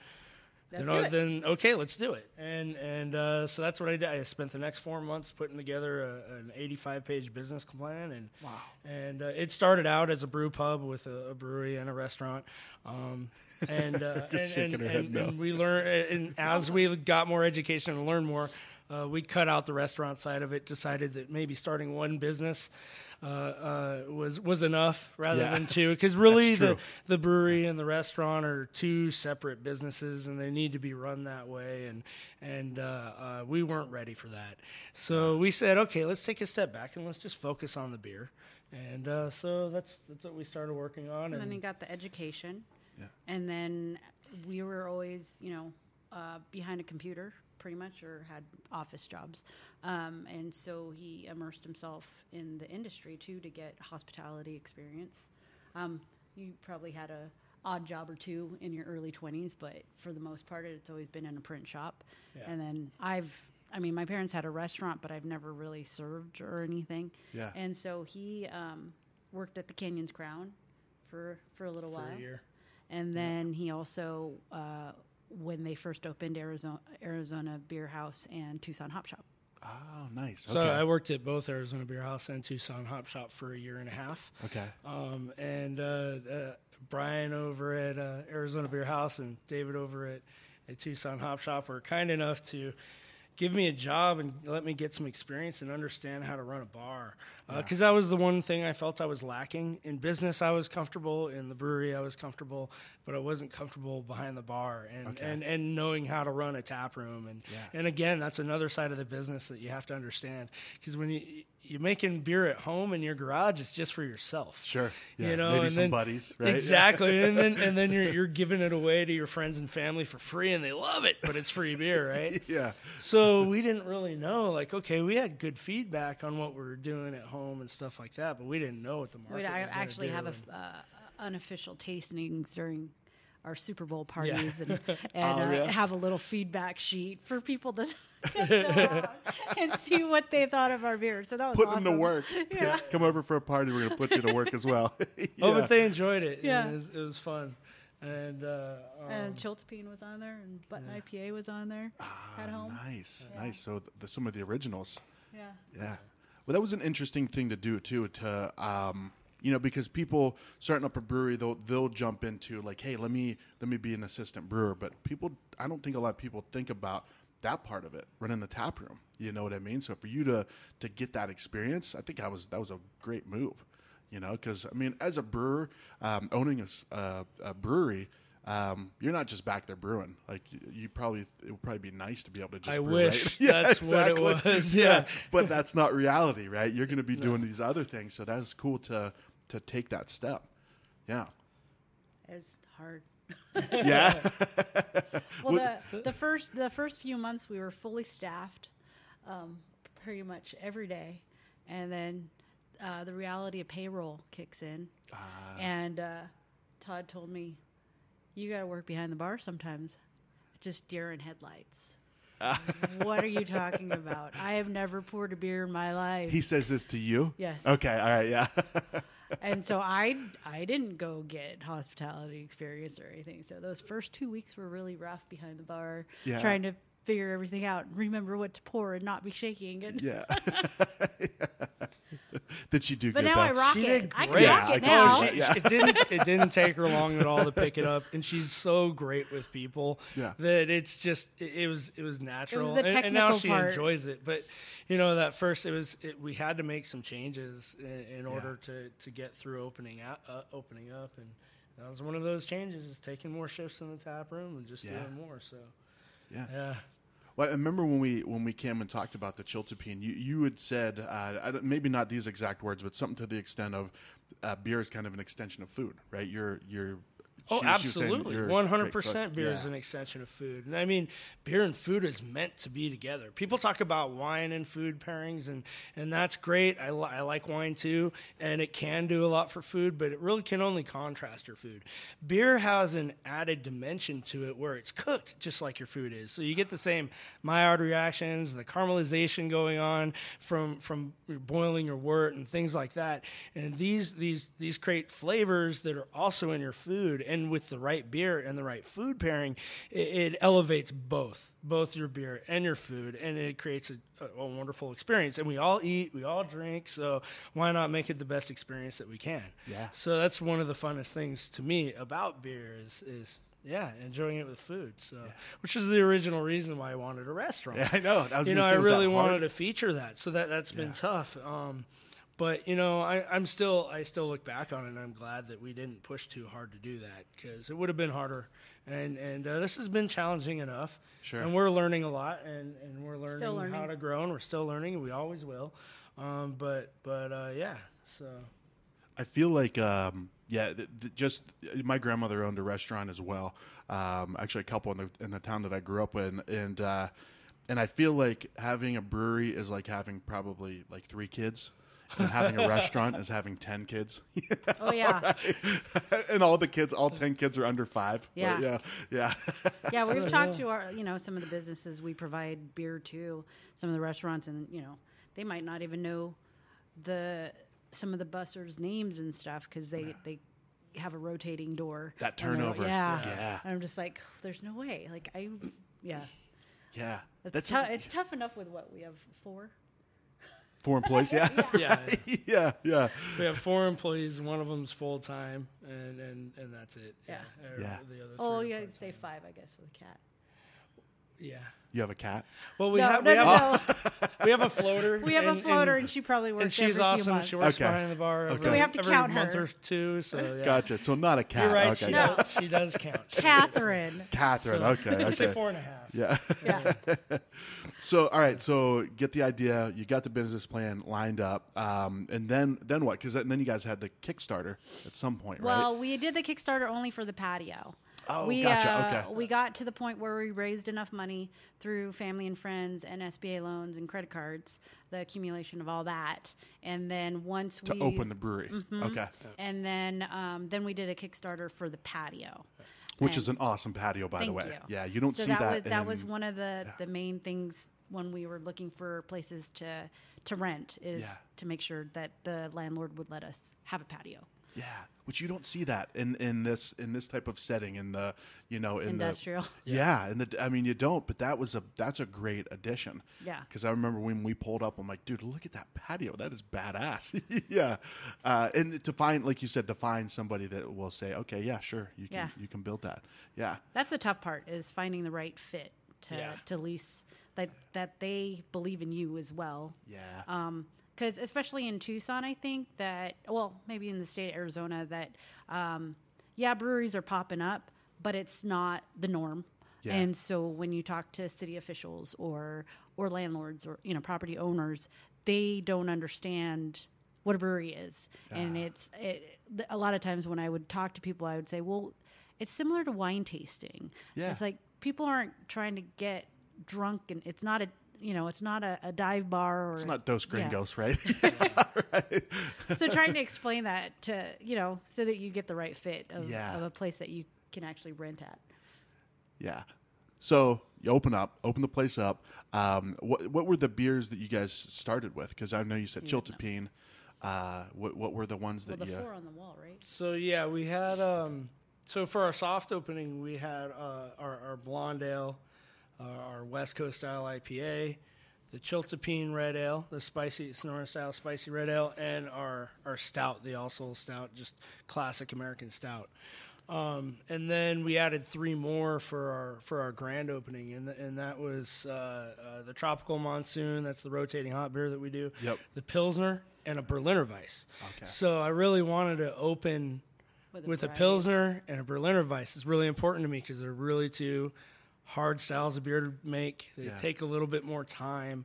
[0.73, 1.11] Let's you know, do it.
[1.11, 2.29] then okay, let's do it.
[2.38, 4.09] And and uh, so that's what I did.
[4.09, 8.31] I spent the next four months putting together a, an 85 page business plan, and
[8.43, 8.50] wow.
[8.85, 11.93] And uh, it started out as a brew pub with a, a brewery and a
[11.93, 12.45] restaurant.
[12.87, 13.31] Um,
[13.69, 15.25] and, uh, and, and, and, no.
[15.29, 18.50] and we learned, and as we got more education and learned more,
[18.92, 20.66] Uh, we cut out the restaurant side of it.
[20.66, 22.68] Decided that maybe starting one business
[23.22, 25.52] uh, uh, was was enough rather Yeah.
[25.52, 25.90] than two.
[25.90, 30.72] Because really, the the brewery and the restaurant are two separate businesses, and they need
[30.72, 31.87] to be run that way.
[31.87, 32.02] And
[32.42, 34.58] and uh, uh, we weren't ready for that,
[34.92, 37.99] so we said, okay, let's take a step back and let's just focus on the
[37.99, 38.30] beer.
[38.72, 41.26] And uh, so that's that's what we started working on.
[41.26, 42.64] And And, then he got the education.
[42.99, 43.06] Yeah.
[43.28, 43.99] And then
[44.49, 45.72] we were always, you know,
[46.12, 47.32] uh, behind a computer
[47.62, 48.42] pretty much or had
[48.73, 49.45] office jobs.
[49.85, 55.21] Um, and so he immersed himself in the industry too to get hospitality experience.
[55.75, 56.00] Um,
[56.35, 57.31] you probably had a
[57.64, 61.07] odd job or two in your early 20s, but for the most part, it's always
[61.07, 62.02] been in a print shop.
[62.37, 62.42] Yeah.
[62.49, 66.40] And then I've, I mean, my parents had a restaurant, but I've never really served
[66.40, 67.12] or anything.
[67.33, 67.50] Yeah.
[67.54, 68.92] And so he um,
[69.31, 70.50] worked at the Canyons Crown
[71.09, 72.42] for for a little for while, a year.
[72.90, 74.92] and then he also, uh,
[75.39, 79.25] when they first opened Arizona Arizona Beer House and Tucson Hop Shop.
[79.65, 80.47] Oh, nice.
[80.49, 80.71] So okay.
[80.71, 83.89] I worked at both Arizona Beer House and Tucson Hop Shop for a year and
[83.89, 84.33] a half.
[84.45, 84.67] okay.
[84.85, 86.55] Um, and uh, uh,
[86.91, 90.23] Brian over at uh, Arizona Beer House and David over at,
[90.69, 92.73] at Tucson Hop Shop were kind enough to
[93.37, 96.61] give me a job and let me get some experience and understand how to run
[96.61, 97.15] a bar.
[97.49, 99.79] Uh, because that was the one thing I felt I was lacking.
[99.85, 101.29] In business, I was comfortable.
[101.29, 102.71] In the brewery, I was comfortable,
[103.05, 105.25] but I wasn't comfortable behind the bar and, Okay.
[105.25, 107.27] and, and knowing how to run a tap room.
[107.29, 107.59] And, Yeah.
[107.79, 110.49] and again, that's another side of the business that you have to understand.
[110.79, 114.59] Because when you, you're making beer at home in your garage, it's just for yourself.
[114.64, 114.90] Sure.
[115.16, 115.31] Yeah.
[115.31, 116.54] You know, Maybe and some then- buddies, right?
[116.54, 120.04] Exactly, and then and then you're you're giving it away to your friends and family
[120.04, 122.42] for free, and they love it, but it's free beer, right?
[122.49, 122.73] yeah.
[122.99, 126.76] So we didn't really know, like, okay, we had good feedback on what we were
[126.76, 129.37] doing at home and stuff like that, but we didn't know what the market.
[129.37, 132.90] We'd I was gonna actually do, have a and- f- uh, unofficial tastings during
[133.44, 135.70] our Super Bowl parties and, and Oh, uh, yeah?
[135.70, 137.87] have a little feedback sheet for people to,
[138.33, 139.11] to
[139.59, 141.24] and see what they thought of our beer.
[141.24, 141.85] So that was Put awesome.
[141.85, 142.24] them to work.
[142.52, 142.78] Yeah.
[142.90, 143.72] Come over for a party.
[143.72, 144.96] We're going to put you to work as well.
[145.40, 146.40] Oh, but they enjoyed it.
[146.42, 146.62] Yeah.
[146.66, 147.57] and it was, it was fun,
[148.00, 148.74] and uh,
[149.05, 151.90] um, And Chiltepin was on there, and Button IPA was on there
[152.38, 152.76] at home.
[152.81, 153.28] Ah, Nice.
[153.35, 153.42] Yeah.
[153.42, 153.59] Nice.
[153.61, 154.98] So the, some of the originals.
[155.35, 155.42] Yeah.
[155.76, 155.96] Yeah.
[156.46, 158.07] Well, that was an interesting thing to do too.
[158.09, 162.81] To um, you know, because people starting up a brewery, they'll they'll jump into like,
[162.81, 164.74] hey, let me let me be an assistant brewer.
[164.74, 167.07] But people, I don't think a lot of people think about
[167.42, 168.98] that part of it, running the tap room.
[169.18, 169.81] You know what I mean?
[169.81, 170.46] So for you to
[170.81, 173.64] to get that experience, I think that was that was a great move.
[174.11, 178.09] You know, because I mean, as a brewer, um, owning a brewery.
[178.44, 180.16] Um, you're not just back there brewing.
[180.28, 182.76] Like you, you probably, it would probably be nice to be able to just.
[182.76, 183.52] I brew, wish right?
[183.52, 185.05] that's what it was, yeah.
[185.31, 186.72] but that's not reality, right?
[186.72, 189.12] You're going to be doing these other things, so that's cool to
[189.53, 190.43] to take that step.
[191.09, 191.27] Yeah,
[192.29, 193.03] It's hard.
[193.73, 194.15] yeah,
[195.45, 198.69] Well, the, the first the first few months we were fully staffed,
[199.27, 199.59] um,
[200.05, 201.21] pretty much every day,
[201.69, 202.29] and then
[202.83, 204.88] uh, the reality of payroll kicks in,
[205.59, 206.21] and uh,
[206.81, 207.57] Todd told me,
[208.35, 209.97] "You got to work behind the bar sometimes,
[210.61, 211.88] just deer in headlights."
[213.05, 214.35] what are you talking about?
[214.41, 216.33] I have never poured a beer in my life.
[216.33, 217.33] he says this to you.
[217.38, 217.61] Yes.
[217.65, 217.99] Okay.
[217.99, 218.29] All right.
[218.29, 218.47] Yeah.
[219.40, 223.45] And so I I didn't go get hospitality experience or anything.
[223.49, 226.40] So those first two weeks were really rough behind the bar, Yeah.
[226.40, 229.85] trying to figure everything out and remember what to pour and not be shaking.
[229.85, 230.25] And, yeah.
[232.71, 233.35] Did she do But good?
[233.35, 233.59] now I though?
[233.59, 234.01] rock She it.
[234.03, 234.42] did I can great.
[234.42, 235.21] Yeah, rock I it can now.
[235.21, 235.55] see Oh, she, Yeah.
[235.57, 235.99] it didn't.
[236.12, 239.31] It didn't take her long at all to pick it up, and she's so great
[239.31, 240.33] with people Yeah.
[240.38, 243.49] that it's just it, it was it was natural, the and, and now technical she
[243.49, 243.68] part.
[243.71, 244.25] enjoys it.
[244.25, 244.45] But
[244.88, 248.27] you know that first it was it, we had to make some changes in, in
[248.27, 251.27] order to, to get through opening out, uh, opening up, and
[251.79, 254.66] that was one of those changes is taking more shifts in the tap room and
[254.66, 255.01] just Yeah.
[255.01, 255.40] doing more.
[255.40, 255.57] So
[256.31, 256.47] Yeah.
[256.53, 256.75] yeah.
[257.37, 260.42] Well, I remember when we when we came and talked about the chiltepin, you you
[260.42, 263.90] had said uh, maybe not these exact words, but something to the extent of
[264.42, 266.29] uh, beer is kind of an extension of food, right?
[266.29, 266.99] You're you're
[267.50, 268.35] Oh, she- she was saying absolutely.
[268.35, 268.92] you're a One great hundred cook.
[268.92, 270.66] percent beer is an extension of food.
[270.66, 271.09] And I mean,
[271.44, 273.31] beer and food is meant to be together.
[273.35, 275.62] People talk about wine and food pairings, and,
[275.96, 276.78] and that's great.
[276.81, 280.12] I, li- I like wine too, and it can do a lot for food, but
[280.12, 281.83] it really can only contrast your food.
[282.26, 286.31] Beer has an added dimension to it where it's cooked just like your food is.
[286.33, 287.11] So you get the same
[287.42, 293.24] Maillard reactions, the caramelization going on from from boiling your wort and things like that.
[293.55, 297.20] And these these these create flavors that are also in your food.
[297.33, 299.57] And with the right beer and the right food pairing,
[299.90, 304.47] it, it elevates both both your beer and your food, and it creates a, a,
[304.47, 305.38] wonderful experience.
[305.38, 308.99] And we all eat, we all drink, so why not make it the best experience
[308.99, 309.45] that we can?
[309.68, 309.88] Yeah.
[309.92, 314.38] So that's one of the funnest things to me about beer is is yeah, enjoying
[314.38, 314.95] it with food.
[314.99, 315.18] So,
[315.61, 317.79] which is the original reason why I wanted a restaurant.
[317.83, 318.27] Yeah, I know.
[318.33, 320.95] I was you know, I really wanted to feature that, so that that's been Yeah.
[320.95, 321.37] tough.
[321.45, 321.85] Um,
[322.42, 325.46] but you know, I, I'm still I still look back on it, and I'm glad
[325.46, 328.48] that we didn't push too hard to do that because it would have been harder.
[328.85, 330.98] And and uh, this has been challenging enough.
[331.20, 331.40] Sure.
[331.40, 334.66] And we're learning a lot, and, and we're learning, how to grow, and we're still
[334.66, 335.72] learning, and we always will.
[336.18, 337.76] Um, but but uh, yeah,
[338.18, 338.26] so
[339.16, 341.44] I feel like, um, yeah, th- th- just
[341.85, 343.55] my grandmother owned a restaurant as well.
[343.88, 346.81] Um, actually, a couple in the in the town that I grew up in, and
[346.81, 347.07] uh,
[347.68, 351.70] and I feel like having a brewery is like having probably like three kids,
[352.18, 354.20] and having a restaurant is having ten kids,
[354.81, 355.33] Oh yeah,
[356.31, 358.20] and all the kids, all ten kids are under five.
[358.35, 358.61] But Yeah.
[358.61, 358.79] yeah,
[359.11, 359.35] yeah.
[359.92, 360.12] yeah.
[360.12, 363.44] We've talked to our, you know, some of the businesses we provide beer to,
[363.77, 364.98] some of the restaurants, and you know,
[365.35, 366.35] they might not even know
[367.05, 367.53] the
[367.92, 370.38] some of the busters' names and stuff because they they
[370.96, 372.14] have a rotating door.
[372.18, 372.83] That And they're- turnover.
[372.85, 373.20] Yeah.
[373.25, 373.61] Yeah.
[373.64, 375.09] And I'm just like, there's no way.
[375.11, 375.48] Like I,
[376.03, 376.20] yeah.
[376.92, 377.20] yeah.
[377.44, 379.70] It's, That's tou- it's tough enough with what we have four.
[380.83, 381.33] Four employees.
[381.33, 381.99] Yeah, yeah.
[382.47, 383.09] yeah, yeah.
[383.38, 384.40] We have four employees.
[384.40, 387.14] One of them's full time, and, and, and that's it.
[387.29, 387.37] Yeah.
[387.64, 387.99] Or Yeah.
[388.09, 390.18] The other Oh three yeah, are I'd say five, I guess, with a cat.
[391.38, 391.59] Yeah.
[391.92, 392.45] You have a cat.
[392.79, 394.11] Well, we no, have no, we, no, have, no.
[394.44, 395.18] we have a floater.
[395.20, 397.35] we have a floater, and, and, she probably works and she's every awesome.
[397.35, 397.48] months.
[397.48, 397.85] She works Okay.
[397.85, 398.46] behind the bar.
[398.46, 398.54] Okay.
[398.54, 399.62] Every, So we have to every count month her.
[399.64, 400.22] or two.
[400.22, 400.64] So yeah.
[400.64, 401.02] Gotcha.
[401.02, 401.64] So not a cat.
[401.64, 401.87] You're right.
[401.88, 402.06] Okay.
[402.06, 402.26] She, yeah.
[402.35, 403.28] does, she does count.
[403.30, 404.22] Catherine.
[404.30, 404.80] Catherine.
[404.80, 405.24] So, okay.
[405.24, 406.02] I'd say four and a half.
[406.12, 406.37] Yeah.
[406.64, 407.38] Yeah.
[408.04, 409.92] So all right, so get the idea.
[409.94, 413.20] You got the business plan lined up, um, and then then what?
[413.20, 415.82] Because then you guys had the Kickstarter at some point, Well, right?
[415.82, 417.94] Well, we did the Kickstarter only for the patio.
[418.28, 419.35] Oh, we, gotcha, uh, okay.
[419.35, 423.20] We got to the point where we raised enough money through family and friends and
[423.22, 424.78] SBA loans and credit cards,
[425.11, 428.68] the accumulation of all that, and then once To we open the brewery.
[428.72, 429.02] Mm-hmm.
[429.04, 429.26] Okay.
[429.58, 432.64] and then um, then we did a Kickstarter for the patio,
[433.18, 434.66] Which And- is an awesome patio, by the way.
[434.66, 434.78] you.
[434.88, 435.72] Yeah, you don't so see that, that.
[435.74, 439.70] was that was one of the the main things when we were looking for places
[439.74, 440.08] to
[440.44, 441.37] to rent is Yeah.
[441.56, 444.40] to make sure that the landlord would let us have a patio.
[444.74, 444.85] Yeah,
[445.26, 448.35] which you don't see that in, in this in this type of setting in the
[448.68, 449.62] you know in Industrial.
[449.62, 452.66] The, yeah, and the I mean you don't, but that was a that's a great
[452.70, 453.22] addition.
[453.44, 453.61] Yeah.
[453.68, 456.35] because I remember when we pulled up, I'm like, dude, look at that patio.
[456.37, 457.40] That is badass.
[457.68, 457.96] yeah,
[458.44, 461.80] uh, and to find like you said, to find somebody that will say, okay, yeah,
[461.80, 462.48] sure, you can Yeah.
[462.61, 463.22] you can build that.
[463.56, 466.52] Yeah, That's the tough part is finding the right fit to Yeah.
[466.66, 469.94] to lease that that they believe in you as well.
[470.08, 470.42] yeah,
[471.22, 475.30] Because especially in Tucson, I think that well, maybe in the state of Arizona, that
[475.68, 476.16] um,
[476.56, 479.64] yeah, breweries are popping up, but it's not the norm.
[480.02, 480.14] Yeah.
[480.14, 484.58] And so when you talk to city officials or or landlords or you know property
[484.58, 485.08] owners,
[485.44, 487.06] they don't understand
[487.44, 491.14] what a brewery is, and it's it, a lot of times when I would talk
[491.14, 492.14] to people, I would say, well,
[492.58, 494.11] it's similar to wine tasting.
[494.35, 494.50] Yeah.
[494.50, 496.46] It's like people aren't trying to get
[496.85, 497.87] drunk, and it's not a
[498.22, 500.50] you know it's not a, a dive bar or it's not Dos yeah.
[500.50, 501.18] Gringos, right?
[502.96, 506.26] so trying to explain that to you know so that you get the right fit
[506.30, 506.76] of, Yeah.
[506.76, 508.58] of a place that you can actually rent at
[509.58, 509.82] Yeah.
[510.38, 512.44] So you open up, open the place up.
[512.72, 515.50] Um, what what were the beers that you guys started with?
[515.50, 516.88] Because I know you said Chiltepin.
[517.42, 519.18] Uh, what what were the ones well that the you?
[519.18, 521.68] four on the wall right So yeah, we had um,
[522.04, 525.58] so for our soft opening, we had uh, our, our blonde ale,
[526.22, 528.16] uh, our West Coast style IPA,
[528.72, 533.64] the Chiltepin red ale, the spicy Sonoran style spicy red ale, and our our stout,
[533.64, 534.74] the All Souls stout, just
[535.06, 536.30] classic American stout.
[536.88, 541.18] Um, and then we added three more for our for our grand opening, and th-
[541.18, 544.02] and that was uh, uh, the tropical monsoon.
[544.02, 545.52] That's the rotating hot beer that we do.
[545.62, 545.78] Yep.
[545.94, 547.87] The pilsner and a Berliner Weiss.
[548.16, 548.26] Okay.
[548.26, 550.20] So I really wanted to open
[550.72, 551.18] with a variety.
[551.18, 552.74] pilsner and a Berliner Weiss.
[552.76, 554.72] It's really important to me because they're really two
[555.35, 556.88] hard styles of beer to make.
[556.97, 557.16] They Yeah.
[557.16, 558.64] take a little bit more time,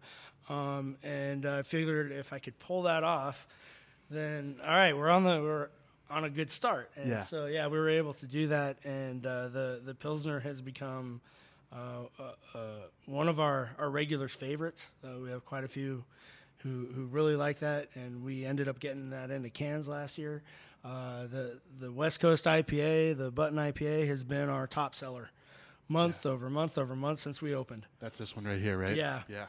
[0.50, 3.48] um, and I figured if I could pull that off,
[4.10, 5.70] then all right, we're on the we're
[6.10, 6.90] on a good start.
[6.96, 7.24] And Yeah.
[7.26, 11.22] So yeah, we were able to do that, and uh, the the pilsner has become.
[11.70, 12.60] Uh, uh, uh,
[13.08, 14.90] one of our, our regulars' favorites.
[15.04, 16.06] Uh, we have quite a few
[16.60, 20.44] who who really like that, and we ended up getting that into cans last year.
[20.86, 25.30] Uh, the the West Coast IPA, the Button IPA, has been our top seller,
[25.88, 27.86] month over month over month since we opened.
[28.00, 28.96] That's this one right here, right?
[28.96, 29.22] Yeah.
[29.30, 29.46] Yeah.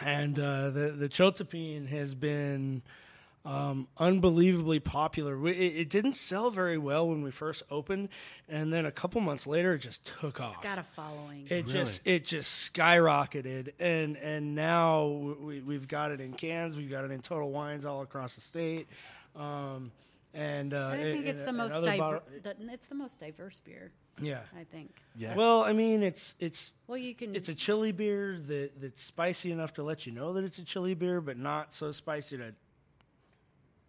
[0.00, 2.82] And uh, the the Chiltepin has been
[3.44, 5.38] um, unbelievably popular.
[5.38, 8.10] We, it, it didn't sell very well when we first opened,
[8.48, 10.54] and then a couple months later, it just took off.
[10.56, 16.10] It's got a following It just it just skyrocketed, and and now we, we've got
[16.12, 16.76] it in cans.
[16.76, 18.86] We've got it in Total Wines all across the state,
[19.34, 19.90] um,
[20.34, 23.18] And uh, I think and- it's the most other diver- bottle- the, it's the most
[23.18, 23.90] diverse beer.
[24.20, 24.40] Yeah.
[24.58, 24.90] I think.
[25.16, 25.34] Yeah.
[25.36, 27.34] Well, I mean, it's it's Well, you can.
[27.34, 30.64] it's a chili beer that that's spicy enough to let you know that it's a
[30.64, 32.54] chili beer, but not so spicy to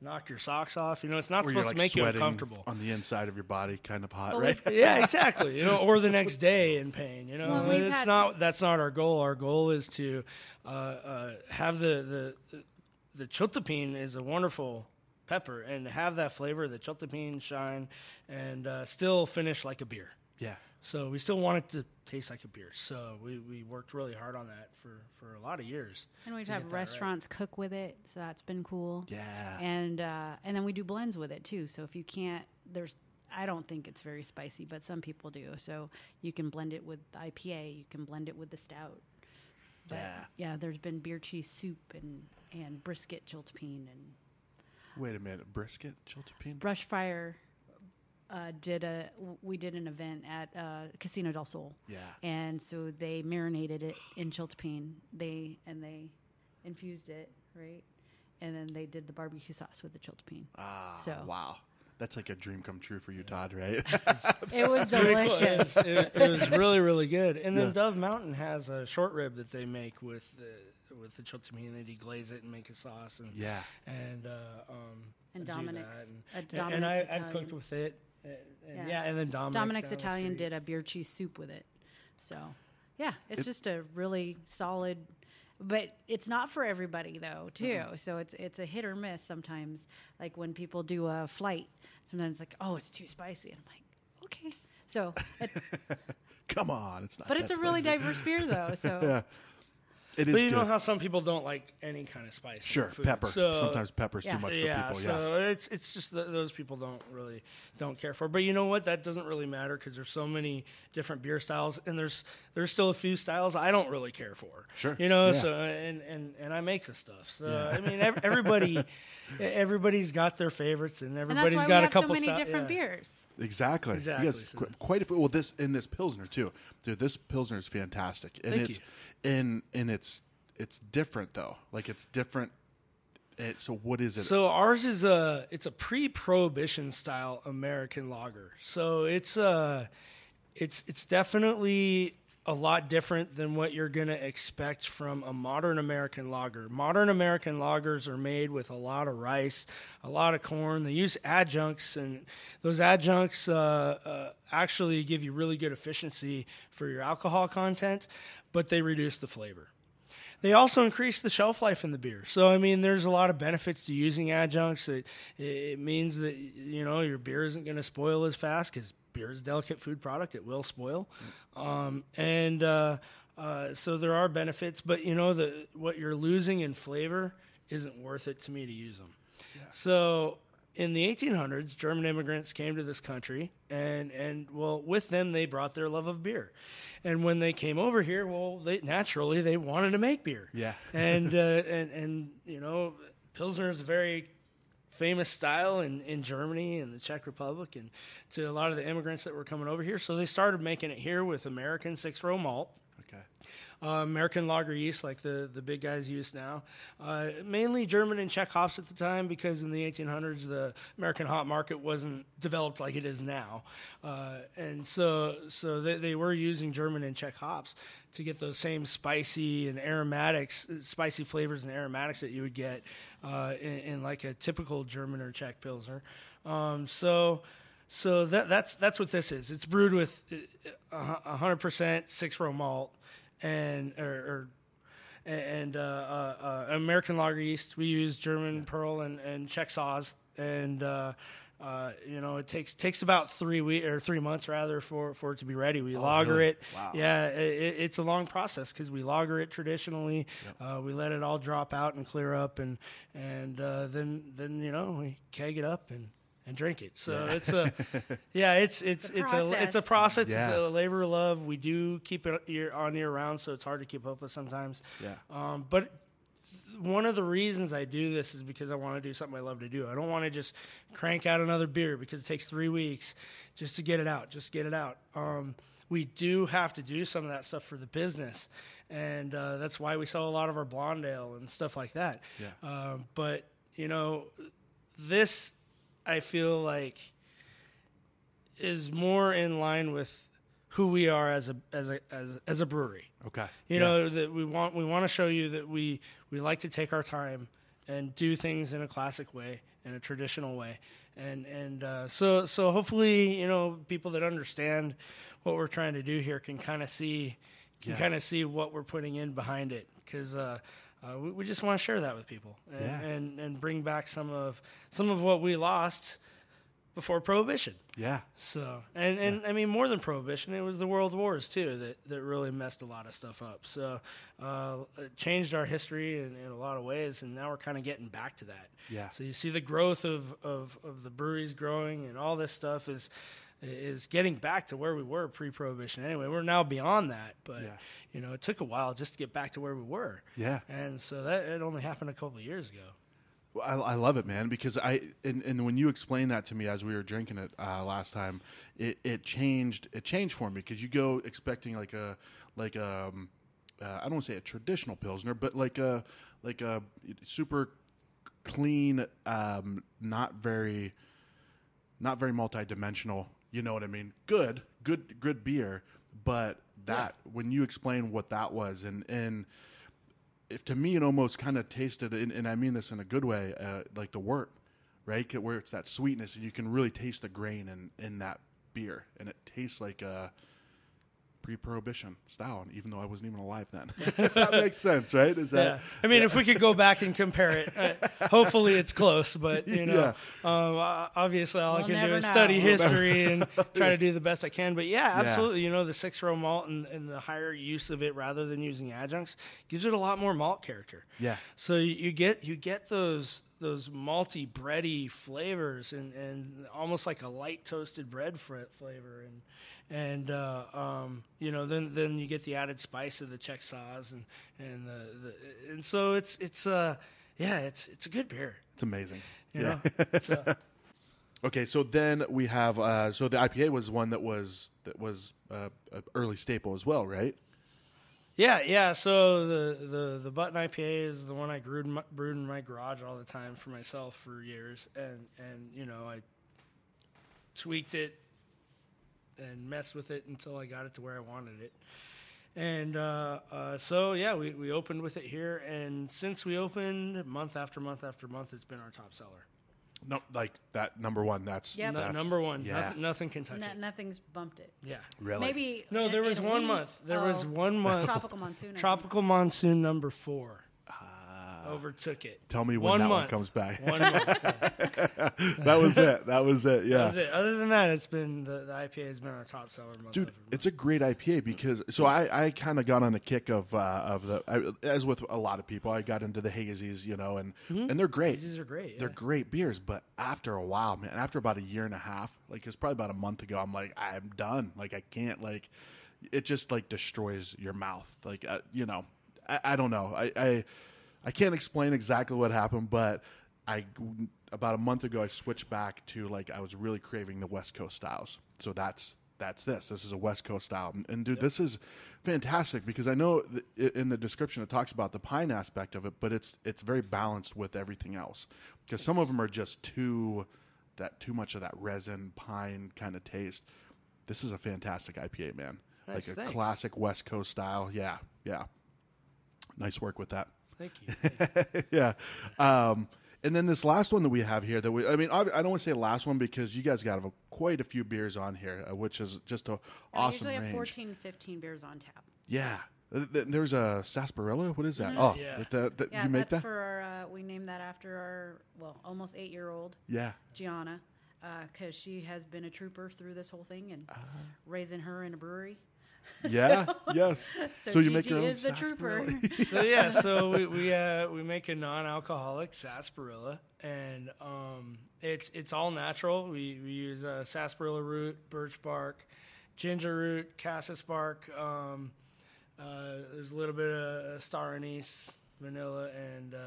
[0.01, 1.03] knock your socks off.
[1.03, 2.63] You know, it's not Where supposed like to make you uncomfortable.
[2.65, 4.59] on the inside of your body, kind of hot, Well, right?
[4.71, 5.57] yeah, exactly.
[5.57, 7.27] You know, or the next day in pain.
[7.27, 8.39] You know, Well, we've it's not.
[8.39, 9.19] That's not our goal.
[9.19, 10.23] Our goal is to
[10.65, 12.63] uh, uh, have the the
[13.15, 14.87] the chiltepin is a wonderful
[15.27, 17.87] pepper and have that flavor, the chiltepin shine,
[18.29, 20.09] and uh, still finish like a beer.
[20.39, 20.56] Yeah.
[20.82, 22.71] So we still want it to taste like a beer.
[22.73, 26.08] So we, we worked really hard on that for, for a lot of years.
[26.25, 26.80] and we've had get that right.
[26.80, 29.06] restaurants cook with it, so that's been cool.
[29.10, 29.60] Yeah.
[29.60, 31.67] And uh, and then we do blends with it too.
[31.67, 32.95] So if you can't, there's
[33.36, 35.54] I don't think it's very spicy, but some people do.
[35.58, 35.89] So
[36.21, 37.78] you can blend it with IPA.
[37.80, 39.02] You can blend it with the stout.
[39.88, 40.25] But Yeah.
[40.38, 40.58] yeah.
[40.58, 42.23] There's been beer cheese soup and
[42.54, 44.13] and brisket chiltepin and
[44.97, 46.58] Wait a minute, brisket, chiltepin.
[46.58, 47.36] brush fire.
[48.31, 49.09] Uh, did a
[49.41, 51.75] we did an event at uh, Casino del Sol.
[51.87, 51.97] Yeah.
[52.21, 54.93] and so they marinated it in chiltepin.
[55.11, 56.09] They and they
[56.63, 57.81] infused it right,
[58.41, 60.43] and then they did the barbecue sauce with the chiltepin.
[60.57, 61.55] Ah, So- wow.
[61.97, 63.83] That's like a dream come true for you, Todd, right?
[64.53, 65.75] It was delicious.
[65.75, 67.35] It, was- it was really really good.
[67.37, 67.73] And then Yeah.
[67.73, 71.73] Dove Mountain has a short rib that they make with the with the chiltepin.
[71.73, 73.19] They deglaze it and make a sauce.
[73.19, 73.63] And yeah.
[73.87, 76.07] and uh, um, And do Dominic's- that.
[76.37, 77.99] and, Dominic's and I, I've cooked with it.
[78.23, 78.34] And,
[78.67, 78.88] and Yeah.
[78.88, 79.03] yeah.
[79.03, 81.65] and then Dominic's, Dominic's Italian did a beer cheese soup with it.
[82.21, 82.38] So,
[82.97, 84.97] yeah, it's just a really solid.
[85.62, 87.84] But it's not for everybody though, too.
[87.97, 89.82] So it's it's a hit or miss sometimes.
[90.19, 91.67] Like when people do a flight,
[92.10, 93.84] sometimes like, oh, it's too spicy, and I'm like,
[94.25, 94.55] okay.
[94.91, 95.51] So, it,
[96.47, 97.27] Come on, it's not.
[97.27, 98.73] but it's that a really diverse beer though.
[98.82, 99.21] So Yeah.
[100.19, 100.55] It is But you good.
[100.58, 102.63] know how some people don't like any kind of spice.
[102.63, 103.05] sure, food.
[103.05, 103.27] pepper.
[103.27, 104.34] So, Sometimes pepper's Yeah.
[104.36, 104.99] too much for yeah, people.
[105.01, 107.41] so it's it's just that those people don't really
[107.77, 108.27] don't care for.
[108.27, 108.86] But you know what?
[108.86, 112.89] That doesn't really matter because there's so many different beer styles, and there's there's still
[112.89, 114.67] a few styles I don't really care for.
[114.75, 115.27] Sure, you know.
[115.27, 115.34] yeah.
[115.34, 117.32] So and and and I make the stuff.
[117.38, 117.77] So Yeah.
[117.77, 118.84] I mean, everybody
[119.39, 122.13] everybody's got their favorites, and and that's everybody's why got we a have so couple
[122.15, 122.75] many sty- different yeah.
[122.88, 123.12] beers.
[123.41, 123.93] Exactly.
[123.93, 125.17] Exactly, You guys, so- quite a few.
[125.17, 126.51] Well, this in this pilsner too,
[126.84, 126.99] dude.
[126.99, 128.79] This pilsner is fantastic, and Thank it's
[129.23, 130.21] and and it's
[130.55, 131.58] it's different though.
[131.71, 132.51] Like it's different.
[133.38, 134.23] It, so what is it?
[134.23, 138.51] So ours is a it's a pre-prohibition style American lager.
[138.62, 139.88] So it's uh
[140.55, 145.78] it's it's definitely a lot different than what you're going to expect from a modern
[145.78, 146.67] American lager.
[146.69, 149.65] Modern American lagers are made with a lot of rice,
[150.04, 150.84] a lot of corn.
[150.84, 152.25] They use adjuncts, and
[152.62, 158.08] those adjuncts uh, uh, actually give you really good efficiency for your alcohol content,
[158.52, 159.67] but they reduce the flavor.
[160.41, 162.23] They also increase the shelf life in the beer.
[162.25, 164.88] So I mean, there's a lot of benefits to using adjuncts.
[164.88, 165.06] It
[165.38, 169.31] it means that you know your beer isn't going to spoil as fast because beer
[169.31, 170.35] is a delicate food product.
[170.35, 171.07] It will spoil,
[171.55, 172.97] um, and uh,
[173.37, 174.81] uh, so there are benefits.
[174.81, 177.33] But you know the what you're losing in flavor
[177.69, 179.13] isn't worth it to me to use them.
[179.71, 180.37] So
[180.75, 185.45] in the 1800s, German immigrants came to this country, and and well, with them they
[185.45, 186.51] brought their love of beer.
[187.03, 190.49] And when they came over here, well, they naturally they wanted to make beer.
[190.53, 190.73] Yeah.
[190.93, 192.93] and uh, and and you know,
[193.33, 194.29] pilsner is a very
[194.99, 197.89] famous style in, in Germany and the Czech Republic, and
[198.31, 199.97] to a lot of the immigrants that were coming over here.
[199.97, 202.69] So they started making it here with American six row malt
[203.07, 203.23] okay.
[203.81, 206.63] Uh, American lager yeast, like the, the big guys use now.
[207.01, 211.25] Uh, mainly German and Czech hops at the time because in the 1800s the American
[211.27, 213.63] hop market wasn't developed like it is now,
[214.03, 217.75] uh, and so so they, they were using German and Czech hops
[218.13, 222.81] to get those same spicy and aromatics, spicy flavors and aromatics that you would get
[223.23, 226.03] uh, in, in like a typical German or Czech pilsner.
[226.45, 227.41] Um, so.
[227.91, 229.49] So that, that's that's what this is.
[229.49, 230.23] It's brewed with
[230.91, 232.91] uh, hundred percent six row malt,
[233.41, 234.49] and or, or
[235.25, 236.36] and uh, uh,
[236.69, 237.78] uh, American lager yeast.
[237.78, 241.13] We use German Perle and, and Czech Saaz, and uh,
[241.62, 245.34] uh, you know it takes takes about three week or three months rather for, for
[245.34, 245.82] it to be ready.
[245.82, 246.47] We lager really?
[246.47, 246.62] it.
[246.73, 246.91] Wow.
[246.93, 250.25] Yeah, it, it's a long process because we lager it traditionally.
[250.60, 252.78] Uh, we let it all drop out and clear up, and
[253.13, 256.10] and uh, then then you know we keg it up and.
[256.49, 256.97] And drink it.
[256.97, 257.71] So it's a,
[258.33, 260.25] yeah, it's it's it's a it's a process.
[260.25, 260.27] process.
[260.29, 260.47] Yeah.
[260.47, 261.45] It's a labor of love.
[261.45, 264.31] We do keep it year on year round, so it's hard to keep up with
[264.31, 264.81] sometimes.
[264.99, 265.13] Yeah.
[265.29, 265.91] Um, but
[266.81, 269.41] one of the reasons I do this is because I want to do something I
[269.41, 269.88] love to do.
[269.88, 270.55] I don't want to just
[270.95, 273.13] crank out another beer because it takes three weeks
[273.55, 274.31] just to get it out.
[274.31, 274.97] Just get it out.
[275.13, 275.53] Um,
[275.89, 278.47] we do have to do some of that stuff for the business,
[278.89, 281.93] and uh, that's why we sell a lot of our blonde ale and stuff like
[281.93, 282.21] that.
[282.39, 282.67] Yeah.
[282.67, 284.23] Um, but you know,
[284.97, 285.51] this
[286.09, 286.97] I feel like
[288.57, 290.27] is more in line with
[290.73, 293.09] who we are as a as a as, as a brewery.
[293.27, 293.47] Okay.
[293.67, 293.79] You Yeah.
[293.87, 295.99] know that we want we want to show you that we
[296.31, 297.47] we like to take our time
[297.87, 300.79] and do things in a classic way, in a traditional way,
[301.17, 304.95] and and uh, so so hopefully you know people that understand
[305.43, 307.37] what we're trying to do here can kind of see
[307.81, 307.97] can Yeah.
[307.99, 310.35] kind of see what we're putting in behind it because.
[310.35, 310.59] Uh,
[311.03, 312.99] uh, we, we just want to share that with people and, Yeah.
[313.01, 316.17] and, and bring back some of some of what we lost
[316.95, 317.75] before prohibition.
[317.95, 318.21] Yeah.
[318.35, 321.97] So, and, and I mean, more than prohibition, it was the world wars too that,
[322.09, 323.59] that really messed a lot of stuff up.
[323.63, 324.01] So,
[324.41, 327.77] uh, it changed our history in, in a lot of ways, and now we're kind
[327.77, 328.67] of getting back to that.
[328.89, 329.12] Yeah.
[329.12, 332.89] So you see the growth of, of, of the breweries growing, and all this stuff
[332.89, 333.09] is
[333.61, 336.03] is getting back to where we were pre-prohibition.
[336.05, 337.77] Anyway, we're now beyond that, but Yeah.
[338.13, 340.21] you know, it took a while just to get back to where we were.
[340.37, 340.59] Yeah.
[340.69, 342.85] And so that it only happened a couple of years ago.
[343.53, 346.55] Well, I, I love it, man, because I and, and when you explained that to
[346.55, 348.41] me as we were drinking it uh, last time,
[348.77, 352.15] it, it changed it changed for me because you go expecting like a
[352.55, 353.27] like a um,
[353.81, 356.03] uh, I don't want to say a traditional pilsner, but like a
[356.43, 356.81] like a
[357.23, 357.71] super
[358.43, 360.93] clean, um, not very
[361.99, 363.27] not very multi-dimensional.
[363.51, 364.13] You know what I mean?
[364.27, 365.83] Good, good, good beer,
[366.23, 369.45] but that when you explain what that was and and
[370.49, 373.03] if to me it almost kind of tasted and, and i mean this in a
[373.03, 374.49] good way uh, like the wort
[375.05, 378.39] right where it's that sweetness and you can really taste the grain in, in that
[378.73, 380.31] beer and it tastes like a
[381.57, 385.51] pre-prohibition style even though i wasn't even alive then if that makes sense right is
[385.51, 388.93] Yeah, that I mean, if we could go back and compare it, uh, hopefully it's
[388.93, 389.35] close.
[389.35, 392.31] But you know, um, uh, obviously all I We'll can do is know.
[392.31, 394.75] study We'll history and try to do the best I can.
[394.75, 395.27] But yeah, Yeah.
[395.29, 395.62] absolutely.
[395.62, 398.62] You know, the six row malt and, and the higher use of it rather than
[398.62, 399.35] using adjuncts
[399.67, 401.05] gives it a lot more malt character.
[401.19, 401.38] Yeah.
[401.55, 407.21] So you, you get you get those those malty bready flavors and, and almost like
[407.23, 409.41] a light toasted bread fr- flavor and
[409.89, 413.62] and uh, um, you know then then you get the added spice of the Czech
[413.62, 414.25] Saaz and
[414.60, 415.34] and the, the
[415.71, 416.95] and so it's it's uh
[417.38, 418.58] yeah it's it's a good beer.
[418.75, 419.21] It's amazing.
[419.54, 419.80] You yeah.
[419.97, 420.56] Know so,
[421.45, 425.34] okay so then we have uh, so the ipa was one that was that was
[425.52, 427.36] uh, an early staple as well right?
[428.39, 428.93] Yeah, yeah.
[428.93, 432.47] So the the the button IPA is the one I brewed in my, brewed in
[432.47, 436.19] my garage all the time for myself for years, and and you know I
[437.54, 438.15] tweaked it
[439.39, 441.71] and messed with it until I got it to where I wanted it.
[442.56, 447.23] And uh, uh, so yeah, we, we opened with it here, and since we opened,
[447.25, 449.45] month after month after month, it's been our top seller.
[450.08, 451.93] no like that number one that's, Yep.
[451.93, 453.78] No- that's number one, yeah nothing, nothing can touch No, it.
[453.78, 454.71] nothing's bumped it.
[454.84, 454.97] Yeah.
[455.21, 456.67] really Maybe No, there in was a one week.
[456.67, 456.89] month.
[457.06, 458.06] There was Oh, one month.
[458.06, 458.69] tropical monsoon.
[458.69, 458.80] I think.
[458.80, 460.63] Tropical monsoon number four
[461.69, 462.41] overtook it.
[462.49, 464.25] tell me when one that one comes back One month.
[465.60, 467.29] that was it that was it yeah That was it.
[467.32, 470.25] Other than that, it's been the, the IPA has been our top seller month dude
[470.27, 470.38] month.
[470.51, 473.73] it's a great ipa because so i i kind of got on a kick of
[473.73, 477.05] uh of the I, as with a lot of people i got into the hazies
[477.05, 478.99] you know and and they're great These are great.
[478.99, 482.32] they're great beers but after a while man after about a year and a half
[482.49, 485.69] like it's probably about a month ago i'm like i'm done like i can't like
[486.32, 489.05] it just like destroys your mouth like uh, you know
[489.47, 490.63] I, I don't know I, I
[491.25, 493.23] i can't explain exactly what happened but
[493.67, 493.86] i
[494.51, 497.73] about a month ago i switched back to like i was really craving the west
[497.73, 498.39] coast styles.
[498.60, 499.88] So that's that's this.
[499.88, 500.93] This is a west coast style.
[501.08, 501.79] And, dude this is
[502.25, 503.41] fantastic because i know
[503.77, 506.82] th- in the description it talks about the pine aspect of it but it's it's
[506.82, 508.47] very balanced with everything else.
[508.86, 510.45] Because some of them are just too
[510.97, 513.63] that too much of that resin pine kind of taste.
[514.25, 515.77] This is a fantastic ipa man.
[516.08, 516.51] Nice, like a thanks.
[516.51, 517.89] classic west coast style.
[517.93, 518.63] Yeah yeah.
[519.77, 520.47] Nice work with that
[520.79, 521.81] Thank you.
[521.91, 522.13] yeah.
[522.57, 523.07] Um,
[523.43, 525.43] and then this last one that we have here that we, I mean, I, I
[525.61, 528.35] don't want to say last one because you guys got a, quite a few beers
[528.37, 529.77] on here, uh, which is just a I
[530.15, 530.73] awesome usually have range.
[530.75, 532.23] 14, 15 beers on tap.
[532.47, 532.77] Yeah.
[533.13, 534.71] Uh, th- There's a sarsaparilla.
[534.73, 535.13] What is that?
[535.13, 535.17] Mhm.
[535.19, 535.57] Oh, Yeah.
[535.57, 536.61] that- that- that- Yeah, you make that's that?
[536.61, 537.01] for our.
[537.01, 540.33] Uh, we named that after our well, almost eight year old yeah.
[540.54, 540.99] Gianna,
[541.73, 544.17] because she has been a trooper through this whole thing and Ah.
[544.65, 545.77] raising her in a brewery.
[546.50, 546.86] Yeah.
[547.13, 547.48] yes.
[547.84, 549.25] So, So you Gigi make your own is the trooper.
[549.27, 549.65] sarsaparilla?
[549.65, 555.73] so yeah, so we we uh, we make a non-alcoholic sarsaparilla, and um, it's it's
[555.73, 556.48] all natural.
[556.50, 559.25] We we use uh, sarsaparilla root, birch bark,
[559.75, 561.50] ginger root, cassia bark.
[561.58, 562.12] Um,
[562.80, 566.58] uh, there's a little bit of star anise, vanilla, and uh,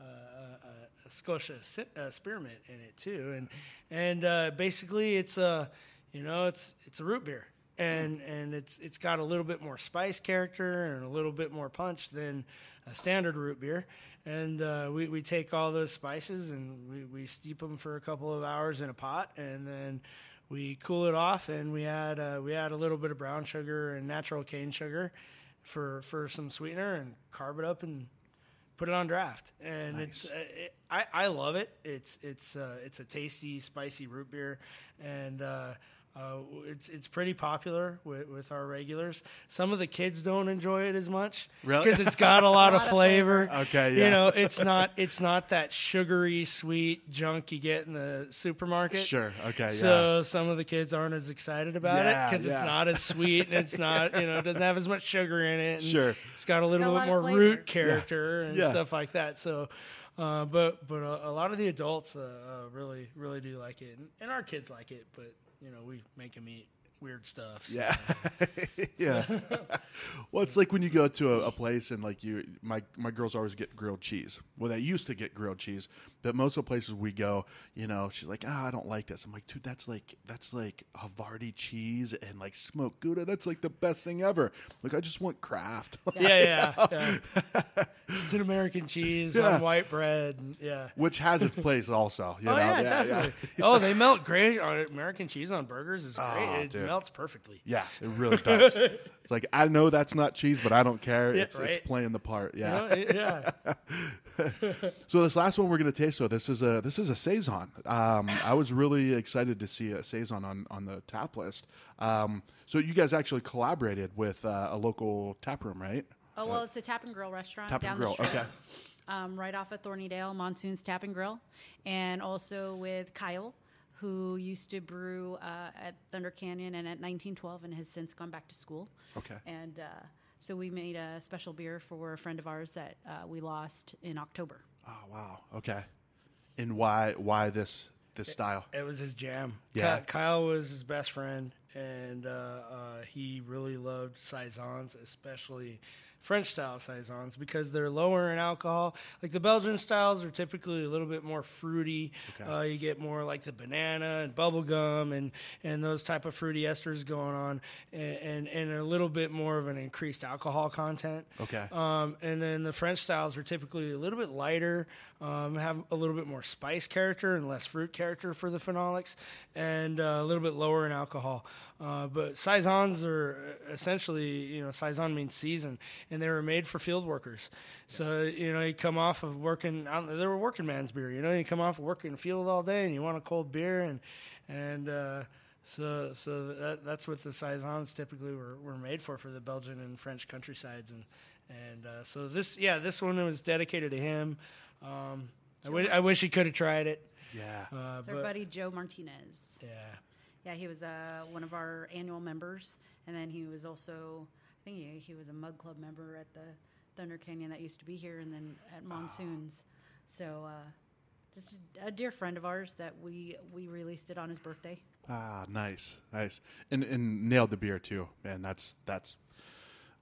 [0.00, 3.34] uh, uh, a Scotia si- uh, spearmint in it too.
[3.36, 3.48] And
[3.90, 5.70] and uh, basically, it's a
[6.12, 7.46] you know it's it's a root beer.
[7.78, 11.52] And and it's it's got a little bit more spice character and a little bit
[11.52, 12.44] more punch than
[12.86, 13.86] a standard root beer.
[14.26, 18.00] And uh, we we take all those spices and we, we steep them for a
[18.00, 20.00] couple of hours in a pot, and then
[20.48, 23.44] we cool it off, and we add uh, we add a little bit of brown
[23.44, 25.12] sugar and natural cane sugar
[25.62, 28.06] for for some sweetener, and carb it up and
[28.76, 29.52] put it on draft.
[29.62, 31.70] And it's uh, it, I I love it.
[31.84, 34.58] It's it's uh, it's a tasty spicy root beer,
[35.02, 35.40] and
[36.18, 39.22] uh, it's it's pretty popular with, with our regulars.
[39.46, 41.84] Some of the kids don't enjoy it as much Really?
[41.84, 43.46] because it's got a lot, of, of flavor.
[43.46, 43.62] flavor.
[43.62, 44.04] Okay, yeah.
[44.04, 49.02] You know, it's not it's not that sugary sweet junk you get in the supermarket.
[49.02, 49.32] Sure.
[49.46, 49.66] Okay.
[49.66, 49.70] Yeah.
[49.70, 52.54] So some of the kids aren't as excited about Yeah, it because yeah.
[52.54, 55.44] it's not as sweet and it's not you know it doesn't have as much sugar
[55.44, 55.74] in it.
[55.74, 56.16] And Sure.
[56.34, 58.70] It's got a little got bit lot more root character and Yeah.
[58.70, 59.38] stuff like that.
[59.38, 59.68] So,
[60.18, 63.82] uh, but but a, a lot of the adults uh, uh, really really do like
[63.82, 65.06] it, and, and our kids like it.
[65.14, 66.68] But you know we make them eat
[67.00, 67.66] weird stuff.
[67.66, 67.96] so- Yeah,
[68.98, 69.24] yeah.
[70.32, 73.10] well, it's like when you go to a, a place and like you, my my
[73.10, 74.38] girls always get grilled cheese.
[74.58, 75.88] Well, they used to get grilled cheese,
[76.22, 77.44] but most of the places we go,
[77.74, 79.24] you know, she's like, ah, I don't like this.
[79.24, 83.24] I'm like, dude, that's like that's like Havarti cheese and like smoked Gouda.
[83.24, 84.52] That's like the best thing ever.
[84.82, 85.98] Like, I just want Kraft.
[86.18, 87.84] yeah, yeah, yeah.
[88.10, 89.56] Just an American cheese Yeah.
[89.56, 90.36] on white bread.
[90.38, 90.88] And, yeah.
[90.96, 92.36] Which has its place also.
[92.40, 92.58] You Oh know?
[92.58, 93.32] yeah, definitely.
[93.62, 96.04] Oh, they melt great American cheese on burgers.
[96.04, 96.26] is great.
[96.26, 96.87] Oh, it dude.
[96.88, 97.60] Melts perfectly.
[97.64, 98.74] Yeah, it really does.
[98.76, 101.34] it's like I know that's not cheese, but I don't care.
[101.34, 101.70] Yeah, it's, right.
[101.70, 102.54] it's playing the part.
[102.54, 102.72] You Yeah.
[102.78, 103.50] know, it- yeah.
[105.08, 106.18] So this last one we're going to taste.
[106.18, 107.70] So this is a this is a saison.
[107.86, 111.66] Um, I was really excited to see a saison on on the tap list.
[111.98, 116.04] Um, so you guys actually collaborated with uh, a local tap room, right?
[116.36, 118.44] Oh well, it's a tap and grill restaurant Tap and Grill, the street, okay.
[119.08, 121.40] um, right off of Thornydale, Monsoon's Tap and Grill,
[121.84, 123.54] and also with Kyle,
[124.00, 128.30] who used to brew uh, at Thunder Canyon and at 1912, and has since gone
[128.30, 128.88] back to school.
[129.16, 129.36] Okay.
[129.46, 130.04] And uh,
[130.40, 133.94] so we made a special beer for a friend of ours that uh, we lost
[134.02, 134.60] in October.
[134.86, 135.40] Oh wow.
[135.56, 135.82] Okay.
[136.56, 138.64] And why why this this style?
[138.72, 139.54] It was his jam.
[139.74, 140.00] Yeah.
[140.00, 145.80] Kyle was his best friend, and uh, uh, he really loved saisons, especially
[146.20, 148.94] French style saisons, because they're lower in alcohol.
[149.22, 152.12] Like the Belgian styles are typically a little bit more fruity.
[152.34, 152.50] Okay.
[152.50, 155.30] Uh, you get more like the banana and bubble gum and
[155.64, 157.60] and those type of fruity esters going on,
[157.92, 161.26] and and, and a little bit more of an increased alcohol content.
[161.40, 161.66] Okay.
[161.72, 164.86] Um, and then the French styles are typically a little bit lighter,
[165.20, 169.16] um, have a little bit more spice character and less fruit character for the phenolics,
[169.54, 171.44] and uh, a little bit lower in alcohol.
[171.80, 175.78] Uh, but saisons are essentially, you know, saison means season,
[176.10, 177.50] and they were made for field workers.
[177.86, 181.10] So you know, you come off of working out, they were working man's beer.
[181.10, 183.20] You know, you come off of working the field all day, and you want a
[183.20, 184.00] cold beer, and
[184.48, 185.22] and uh,
[185.64, 189.80] so so that, that's what the saisons typically were, were made for for the Belgian
[189.80, 191.04] and French countrysides, and
[191.50, 194.38] and uh, so this yeah this one was dedicated to him.
[194.82, 195.28] Um,
[195.64, 197.04] I, wi- I wish he could have tried it.
[197.34, 197.66] Yeah.
[197.72, 199.56] Uh, It's our but, buddy Joe Martinez.
[199.62, 199.68] yeah.
[200.44, 204.26] Yeah, he was uh, one of our annual members, and then he was also,
[204.62, 206.40] I think he, he was a Mug Club member at the
[206.96, 209.62] Thunder Canyon that used to be here, and then at Monsoons.
[210.16, 210.50] So, uh,
[211.34, 211.54] just
[211.84, 214.80] a dear friend of ours that we we released it on his birthday.
[215.08, 218.40] Ah, nice, nice, and and nailed the beer too, man.
[218.40, 219.16] That's that's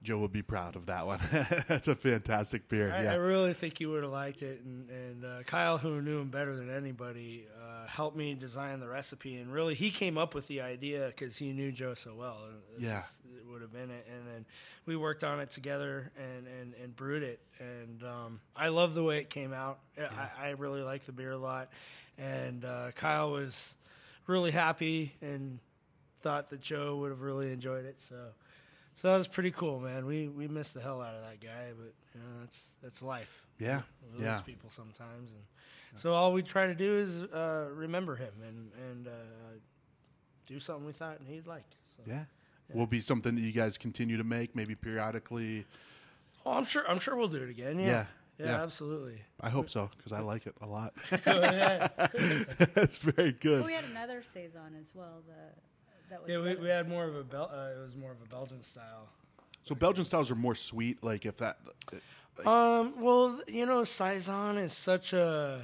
[0.03, 1.19] Joe would be proud of that one.
[1.67, 2.93] that's a fantastic beer.
[2.93, 3.13] I, yeah.
[3.13, 6.29] I really think you would have liked it, and, and uh, Kyle, who knew him
[6.29, 9.37] better than anybody, uh, helped me design the recipe.
[9.37, 12.37] And really, he came up with the idea because he knew Joe so well.
[12.75, 12.99] This Yeah.
[12.99, 14.05] is- it would have been it.
[14.13, 14.45] And then
[14.85, 17.39] we worked on it together and, and, and brewed it.
[17.59, 19.79] And um, I love the way it came out.
[19.97, 21.69] I, I really like the beer a lot.
[22.17, 23.73] And uh, Kyle was
[24.27, 25.59] really happy and
[26.21, 27.99] thought that Joe would have really enjoyed it.
[28.09, 28.15] So.
[29.01, 30.05] So that was pretty cool, man.
[30.05, 33.45] We we missed the hell out of that guy, but you know that's that's life.
[33.59, 34.39] yeah, We lose yeah.
[34.41, 39.07] people sometimes, and so all we try to do is uh, remember him and and
[39.07, 39.11] uh,
[40.47, 41.65] do something we thought he'd like.
[41.95, 42.03] So.
[42.07, 42.23] Yeah.
[42.73, 45.63] Will be something that you guys continue to make, maybe periodically.
[46.45, 47.79] Oh, I'm sure I'm sure we'll do it again.
[47.79, 48.05] Yeah, Yeah,
[48.39, 48.63] yeah, yeah.
[48.63, 49.21] absolutely.
[49.39, 50.93] I hope so because I like it a lot.
[51.25, 51.87] yeah,
[52.75, 53.61] It's very good.
[53.63, 55.21] Oh, we had another saison as well.
[55.27, 55.53] The
[56.09, 58.17] that was yeah we, we had more of a Bel- uh, it was more of
[58.21, 59.07] a Belgian style.
[59.63, 61.03] So Belgian styles are more sweet.
[61.03, 61.57] Like if that,
[62.45, 65.61] Um, well, you know, saison is such a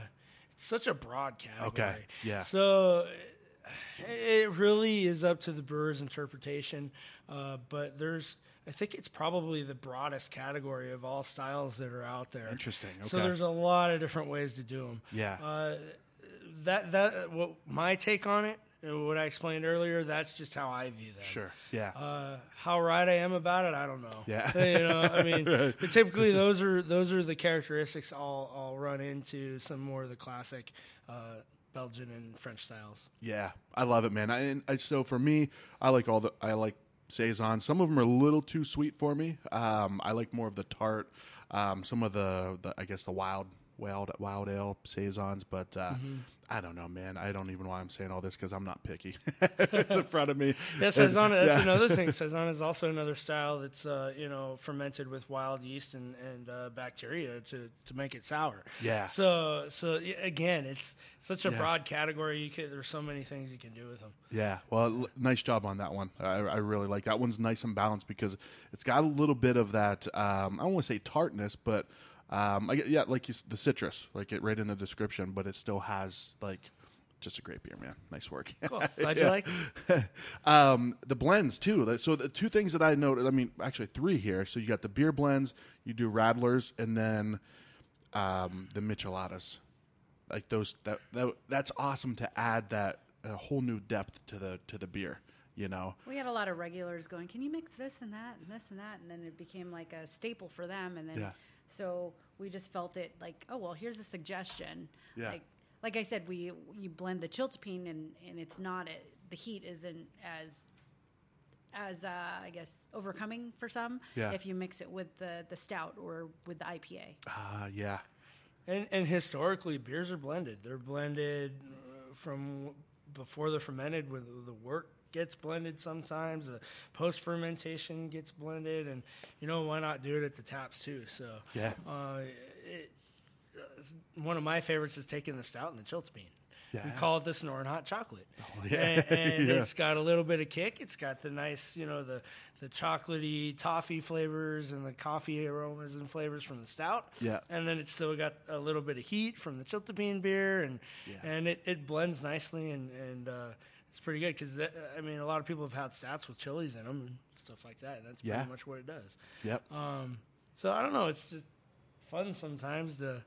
[0.53, 1.67] it's such a broad category.
[1.67, 2.41] Okay, yeah.
[2.41, 3.07] So
[4.07, 6.91] it really is up to the brewer's interpretation.
[7.29, 8.35] Uh, but there's,
[8.67, 12.47] I think it's probably the broadest category of all styles that are out there.
[12.49, 15.01] Interesting, So there's a lot of different ways to do them.
[15.11, 15.37] Yeah.
[15.41, 15.77] Uh,
[16.65, 20.89] that that what my take on it what I explained earlier, that's just how I
[20.89, 21.25] view that.
[21.25, 21.53] Sure.
[21.71, 21.89] Yeah.
[21.95, 24.23] Uh, how right I am about it, I don't know.
[24.27, 24.57] Yeah.
[24.65, 25.45] you know, I mean,
[25.79, 30.09] but typically those are those are the characteristics I'll I'll run into some more of
[30.09, 30.71] the classic
[31.07, 31.37] uh,
[31.73, 33.09] Belgian and French styles.
[33.21, 34.29] Yeah, I love it, man.
[34.29, 35.49] I, and I so for me,
[35.81, 36.75] I like all the I like
[37.07, 37.59] saison.
[37.59, 39.37] Some of them are a little too sweet for me.
[39.51, 41.11] Um, I like more of the tart.
[41.51, 43.47] Um, some of the, the I guess the wild
[43.77, 46.15] wild wild ale saisons, but uh, Mm-hmm.
[46.49, 47.15] I don't know, man.
[47.17, 49.15] I don't even know why I'm saying all this because I'm not picky.
[49.41, 50.53] it's in front of me.
[50.79, 51.31] Yeah, saison.
[51.31, 51.61] That's Yeah.
[51.61, 52.11] another thing.
[52.21, 56.49] Saison is also another style that's uh, you know fermented with wild yeast and and
[56.49, 58.65] uh, bacteria to to make it sour.
[58.81, 59.07] Yeah.
[59.07, 61.57] So so again, it's such a Yeah.
[61.57, 62.41] broad category.
[62.43, 64.11] You can there's so many things you can do with them.
[64.29, 66.09] Yeah, well, l- nice job on that one.
[66.19, 68.37] I, I really like that one's nice and balanced because
[68.73, 70.05] it's got a little bit of that.
[70.13, 71.87] Um, I don't want to say tartness, but
[72.33, 75.55] um, I, yeah, like you, the citrus, like it right in the description, but it
[75.55, 76.59] still has like
[77.21, 77.93] just a great beer, man.
[78.11, 78.53] Nice work.
[78.67, 78.81] Cool.
[78.97, 79.47] Glad you like.
[80.45, 81.97] um, the blends too.
[81.99, 84.45] So the two things that I noted, I mean, actually three here.
[84.45, 85.53] So you got the beer blends,
[85.85, 87.39] you do radlers, and then
[88.13, 89.57] um, the micheladas.
[90.31, 94.59] Like those, that, that that's awesome to add that a whole new depth to the
[94.67, 95.19] to the beer.
[95.55, 98.37] You know, We had a lot of regulars going, "Can you mix this and that
[98.41, 100.97] and this and that?" And then it became like a staple for them.
[100.97, 101.29] And then Yeah.
[101.77, 105.29] So we just felt it like, "Oh well, here's a suggestion." Yeah.
[105.29, 105.41] Like
[105.81, 108.97] like I said, we you blend the chiltepin and and it's not a,
[109.29, 110.51] the heat isn't as
[111.73, 112.09] as uh,
[112.43, 114.31] I guess overcoming for some Yeah.
[114.31, 117.15] if you mix it with the the stout or with the IPA.
[117.27, 117.99] ah, yeah,
[118.67, 120.59] And, and historically, beers are blended.
[120.63, 122.71] They're blended uh, from
[123.13, 124.11] before they're fermented.
[124.11, 126.59] with the wort gets blended, sometimes the
[126.91, 129.03] post fermentation gets blended, and
[129.39, 131.03] you know why not do it at the taps too?
[131.07, 131.73] So Yeah.
[131.87, 132.21] uh,
[132.65, 132.91] it,
[133.57, 133.61] uh,
[134.21, 136.25] one of my favorites is taking the stout and the chiltepin.
[136.73, 136.89] We Yeah.
[136.97, 138.25] call it the Snoring Hot Chocolate,
[138.67, 138.77] yeah.
[138.81, 139.53] and, and Yeah.
[139.61, 140.81] it's got a little bit of kick.
[140.81, 142.21] It's got the nice, you know, the
[142.59, 147.11] the chocolatey toffee flavors and the coffee aromas and flavors from the stout.
[147.19, 147.41] Yeah.
[147.49, 150.79] And then it's still got a little bit of heat from the Chiltepin beer, and
[151.05, 151.15] Yeah.
[151.23, 153.49] and it, it blends nicely, and and uh,
[153.93, 154.59] it's pretty good because
[154.97, 157.63] I mean a lot of people have had stouts with chilies in them and stuff
[157.63, 157.99] like that.
[157.99, 158.37] And that's Yeah.
[158.37, 159.15] pretty much what it does.
[159.43, 160.17] yep, Um,
[160.55, 161.07] so I don't know.
[161.07, 161.45] It's just
[162.09, 163.21] fun sometimes to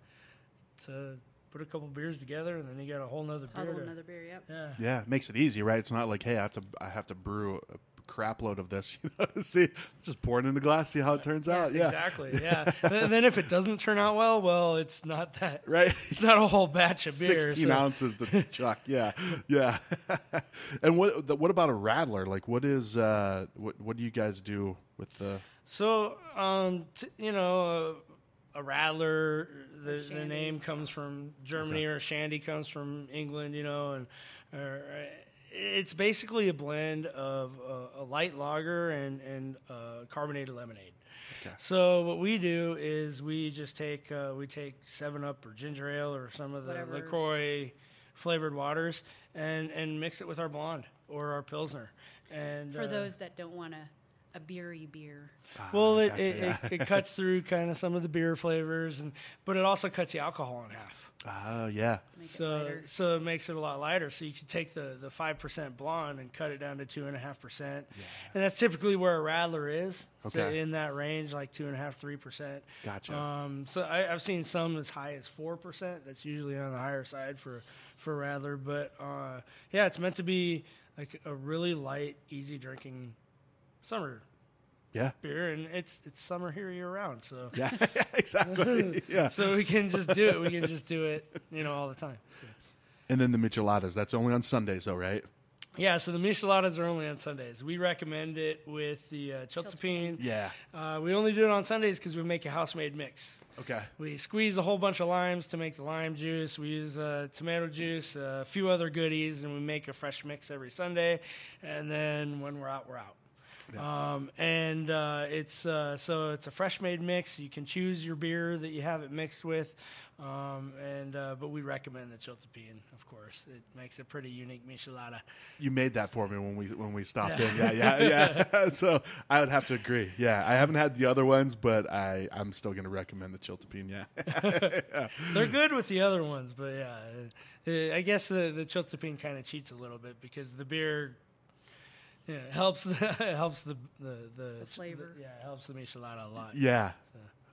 [0.86, 1.16] to
[1.52, 3.64] put a couple beers together, and then you got a whole nother beer.
[3.64, 4.24] Puzzle to- another beer.
[4.26, 4.44] Yep.
[4.50, 4.74] yeah.
[4.78, 5.00] yeah.
[5.02, 5.78] It makes it easy, right?
[5.78, 8.68] It's not like, hey, I have to I have to brew a crap load of
[8.68, 8.98] this.
[9.04, 9.68] You know, see,
[10.02, 11.72] just pour it in the glass, see how it turns out.
[11.74, 12.38] Yeah, Exactly.
[12.42, 12.70] Yeah.
[12.82, 15.62] and then if it doesn't turn out well, well, it's not that.
[15.66, 15.94] right.
[16.10, 17.40] It's not a whole batch of beer.
[17.52, 18.78] 16 so- ounces to chuck.
[18.86, 19.12] Yeah,
[19.48, 19.78] yeah.
[20.82, 22.26] and what what about a radler?
[22.26, 25.40] Like, what is uh, what what do you guys do with the?
[25.64, 27.96] So, um, t- you know,
[28.54, 29.48] uh, a radler,
[29.84, 34.06] the, the name comes from Germany, or shandy comes from England, you know, and
[34.54, 35.04] or, uh,
[35.50, 40.92] it's basically a blend of uh, a light lager and and uh, carbonated lemonade.
[41.42, 41.54] Okay.
[41.58, 45.90] So what we do is we just take uh, we take Seven Up or ginger
[45.90, 46.94] ale or some of the Whatever.
[46.94, 47.72] LaCroix
[48.14, 49.02] flavored waters
[49.34, 51.90] and and mix it with our blonde or our pilsner.
[52.30, 53.88] And For uh, those that don't want a
[54.36, 55.30] a beery beer.
[55.72, 56.56] well, it, gotcha, it, yeah.
[56.64, 59.12] it, it cuts through kind of some of the beer flavors, and
[59.44, 61.10] but it also cuts the alcohol in half.
[61.28, 62.82] Oh yeah, Make So lighter.
[62.86, 64.10] so it makes it a lot lighter.
[64.10, 67.06] So you can take the the five percent blonde and cut it down to two
[67.06, 67.86] and a half percent,
[68.34, 70.06] and that's typically where a radler is.
[70.28, 72.62] So in that range, like two and a half, three percent.
[72.84, 73.16] Gotcha.
[73.16, 76.02] Um, so I, I've seen some as high as four percent.
[76.06, 77.62] That's usually on the higher side for
[77.96, 79.40] for a radler, but uh,
[79.72, 80.64] yeah, it's meant to be
[80.98, 83.14] like a really light, easy drinking
[83.82, 84.22] summer
[84.96, 87.22] yeah, beer, and it's it's summer here year round.
[87.24, 87.70] So yeah.
[88.14, 89.02] exactly.
[89.08, 89.28] Yeah.
[89.28, 90.40] so we can just do it.
[90.40, 92.18] We can just do it, you know, all the time.
[92.40, 92.46] So.
[93.08, 93.94] And then the micheladas.
[93.94, 95.22] That's only on Sundays, though, right?
[95.76, 97.62] Yeah, so the micheladas are only on Sundays.
[97.62, 100.16] We recommend it with the uh, chiltepin.
[100.20, 100.50] Yeah.
[100.72, 103.38] Uh, we only do it on Sundays because we make a house-made mix.
[103.60, 103.82] Okay.
[103.98, 106.58] We squeeze a whole bunch of limes to make the lime juice.
[106.58, 110.50] We use uh, tomato juice, a few other goodies, and we make a fresh mix
[110.50, 111.20] every Sunday.
[111.62, 113.14] And then when we're out, we're out.
[113.76, 117.38] Um, and uh, it's uh, so it's a fresh made mix.
[117.38, 119.74] You can choose your beer that you have it mixed with,
[120.20, 123.44] um, and uh, but we recommend the Chiltepin, of course.
[123.48, 125.20] It makes a pretty unique michelada.
[125.58, 127.50] You made that for me when we when we stopped Yeah.
[127.50, 127.56] in.
[127.56, 128.68] Yeah, yeah, yeah.
[128.72, 130.12] so I would have to agree.
[130.16, 133.38] Yeah, I haven't had the other ones, but I I'm still going to recommend the
[133.38, 133.90] Chiltepin.
[133.90, 135.08] Yeah.
[135.34, 136.72] They're good with the other ones, but
[137.66, 141.16] yeah, I guess the the Chiltepin kind of cheats a little bit because the beer.
[142.26, 145.14] Yeah, it helps the it helps the the the, flavor.
[145.20, 146.56] yeah, it helps the michelada a lot.
[146.56, 146.92] yeah.